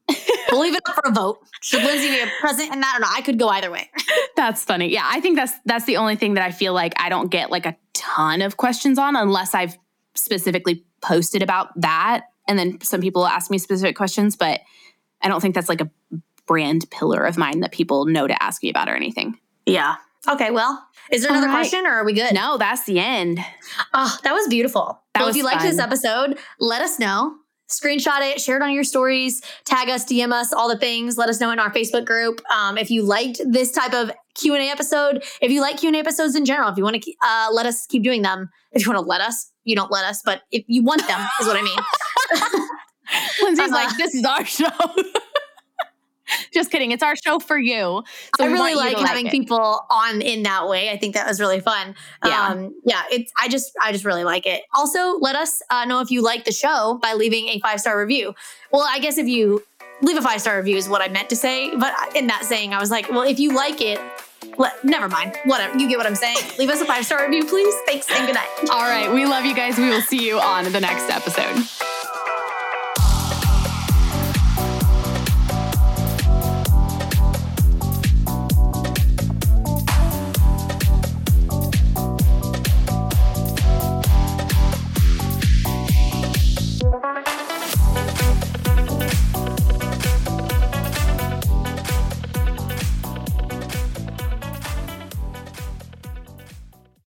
we'll 0.51 0.61
leave 0.61 0.75
it 0.75 0.81
up 0.87 0.95
for 0.95 1.09
a 1.09 1.11
vote. 1.11 1.39
Should 1.61 1.83
Lindsey 1.83 2.09
be 2.09 2.19
a 2.19 2.27
president 2.39 2.73
in 2.73 2.81
that 2.81 2.97
or 2.97 2.99
not? 2.99 3.11
I 3.15 3.21
could 3.21 3.39
go 3.39 3.47
either 3.49 3.71
way. 3.71 3.89
That's 4.35 4.63
funny. 4.63 4.89
Yeah, 4.89 5.03
I 5.03 5.19
think 5.19 5.35
that's 5.37 5.53
that's 5.65 5.85
the 5.85 5.97
only 5.97 6.15
thing 6.15 6.35
that 6.35 6.43
I 6.43 6.51
feel 6.51 6.73
like 6.73 6.93
I 6.97 7.09
don't 7.09 7.31
get 7.31 7.49
like 7.49 7.65
a 7.65 7.75
ton 7.93 8.41
of 8.41 8.57
questions 8.57 8.99
on 8.99 9.15
unless 9.15 9.55
I've 9.55 9.77
specifically 10.13 10.85
posted 11.01 11.41
about 11.41 11.69
that 11.81 12.25
and 12.47 12.59
then 12.59 12.81
some 12.81 13.01
people 13.01 13.25
ask 13.25 13.49
me 13.49 13.57
specific 13.57 13.95
questions, 13.95 14.35
but 14.35 14.61
I 15.21 15.27
don't 15.27 15.41
think 15.41 15.55
that's 15.55 15.69
like 15.69 15.81
a 15.81 15.89
brand 16.45 16.89
pillar 16.91 17.25
of 17.25 17.37
mine 17.37 17.61
that 17.61 17.71
people 17.71 18.05
know 18.05 18.27
to 18.27 18.43
ask 18.43 18.61
me 18.61 18.69
about 18.69 18.87
or 18.87 18.95
anything. 18.95 19.39
Yeah. 19.65 19.95
Okay. 20.27 20.51
Well, 20.51 20.85
is 21.11 21.21
there 21.21 21.31
another 21.31 21.47
right. 21.47 21.53
question 21.53 21.85
or 21.85 21.91
are 21.91 22.05
we 22.05 22.13
good? 22.13 22.33
No, 22.33 22.57
that's 22.57 22.85
the 22.85 22.99
end. 22.99 23.39
Oh, 23.93 24.17
that 24.23 24.33
was 24.33 24.47
beautiful. 24.47 25.01
That 25.13 25.21
well, 25.21 25.27
was 25.27 25.35
if 25.35 25.39
you 25.39 25.45
liked 25.45 25.61
this 25.61 25.79
episode, 25.79 26.37
let 26.59 26.81
us 26.81 26.99
know. 26.99 27.35
screenshot 27.69 28.21
it, 28.21 28.41
share 28.41 28.57
it 28.57 28.63
on 28.63 28.71
your 28.73 28.83
stories, 28.83 29.41
tag 29.65 29.89
us, 29.89 30.05
DM 30.05 30.31
us, 30.31 30.51
all 30.51 30.67
the 30.67 30.77
things. 30.77 31.17
Let 31.17 31.29
us 31.29 31.39
know 31.39 31.51
in 31.51 31.59
our 31.59 31.71
Facebook 31.71 32.05
group. 32.05 32.41
Um, 32.51 32.77
if 32.77 32.89
you 32.89 33.03
liked 33.03 33.39
this 33.45 33.71
type 33.71 33.93
of 33.93 34.11
Q&A 34.35 34.69
episode, 34.69 35.23
if 35.41 35.51
you 35.51 35.61
like 35.61 35.77
Q&A 35.77 35.97
episodes 35.97 36.35
in 36.35 36.45
general, 36.45 36.69
if 36.69 36.77
you 36.77 36.83
want 36.83 37.01
to 37.01 37.13
uh, 37.23 37.49
let 37.51 37.65
us 37.65 37.85
keep 37.85 38.03
doing 38.03 38.21
them, 38.21 38.49
if 38.71 38.85
you 38.85 38.91
want 38.91 39.03
to 39.03 39.07
let 39.07 39.21
us, 39.21 39.51
you 39.63 39.75
don't 39.75 39.91
let 39.91 40.05
us, 40.05 40.21
but 40.23 40.41
if 40.51 40.63
you 40.67 40.83
want 40.83 41.05
them 41.07 41.19
is 41.41 41.47
what 41.47 41.57
I 41.57 41.61
mean. 41.61 41.79
Lindsey's 43.41 43.71
uh, 43.71 43.73
like, 43.73 43.97
this 43.97 44.15
is 44.15 44.25
our 44.25 44.45
show. 44.45 44.69
Just 46.53 46.71
kidding. 46.71 46.91
It's 46.91 47.03
our 47.03 47.15
show 47.15 47.39
for 47.39 47.57
you. 47.57 48.03
So 48.37 48.45
I 48.45 48.47
really 48.47 48.75
like 48.75 48.97
having 48.97 49.25
like 49.25 49.31
people 49.31 49.85
on 49.89 50.21
in 50.21 50.43
that 50.43 50.67
way. 50.67 50.89
I 50.89 50.97
think 50.97 51.15
that 51.15 51.27
was 51.27 51.39
really 51.39 51.59
fun. 51.59 51.95
Yeah. 52.25 52.47
Um, 52.47 52.75
yeah. 52.85 53.03
It's, 53.11 53.31
I 53.39 53.47
just, 53.47 53.73
I 53.81 53.91
just 53.91 54.05
really 54.05 54.23
like 54.23 54.45
it. 54.45 54.63
Also, 54.73 55.17
let 55.19 55.35
us 55.35 55.61
uh, 55.69 55.85
know 55.85 56.01
if 56.01 56.11
you 56.11 56.21
like 56.21 56.45
the 56.45 56.51
show 56.51 56.99
by 57.01 57.13
leaving 57.13 57.47
a 57.49 57.59
five 57.59 57.79
star 57.79 57.99
review. 57.99 58.33
Well, 58.71 58.85
I 58.87 58.99
guess 58.99 59.17
if 59.17 59.27
you 59.27 59.63
leave 60.01 60.17
a 60.17 60.21
five 60.21 60.41
star 60.41 60.57
review 60.57 60.77
is 60.77 60.89
what 60.89 61.01
I 61.01 61.07
meant 61.07 61.29
to 61.29 61.35
say. 61.35 61.75
But 61.75 61.93
in 62.15 62.27
that 62.27 62.45
saying, 62.45 62.73
I 62.73 62.79
was 62.79 62.91
like, 62.91 63.09
well, 63.09 63.23
if 63.23 63.39
you 63.39 63.53
like 63.53 63.81
it, 63.81 63.99
let, 64.57 64.83
never 64.83 65.07
mind. 65.07 65.37
Whatever. 65.45 65.77
You 65.77 65.87
get 65.87 65.97
what 65.97 66.07
I'm 66.07 66.15
saying. 66.15 66.37
Leave 66.59 66.69
us 66.69 66.81
a 66.81 66.85
five 66.85 67.05
star 67.05 67.23
review, 67.23 67.45
please. 67.45 67.73
Thanks 67.85 68.09
and 68.09 68.25
good 68.25 68.35
night. 68.35 68.49
All 68.71 68.83
right. 68.83 69.11
We 69.11 69.25
love 69.25 69.45
you 69.45 69.55
guys. 69.55 69.77
We 69.77 69.89
will 69.89 70.01
see 70.01 70.25
you 70.25 70.39
on 70.39 70.71
the 70.71 70.81
next 70.81 71.09
episode. 71.09 71.94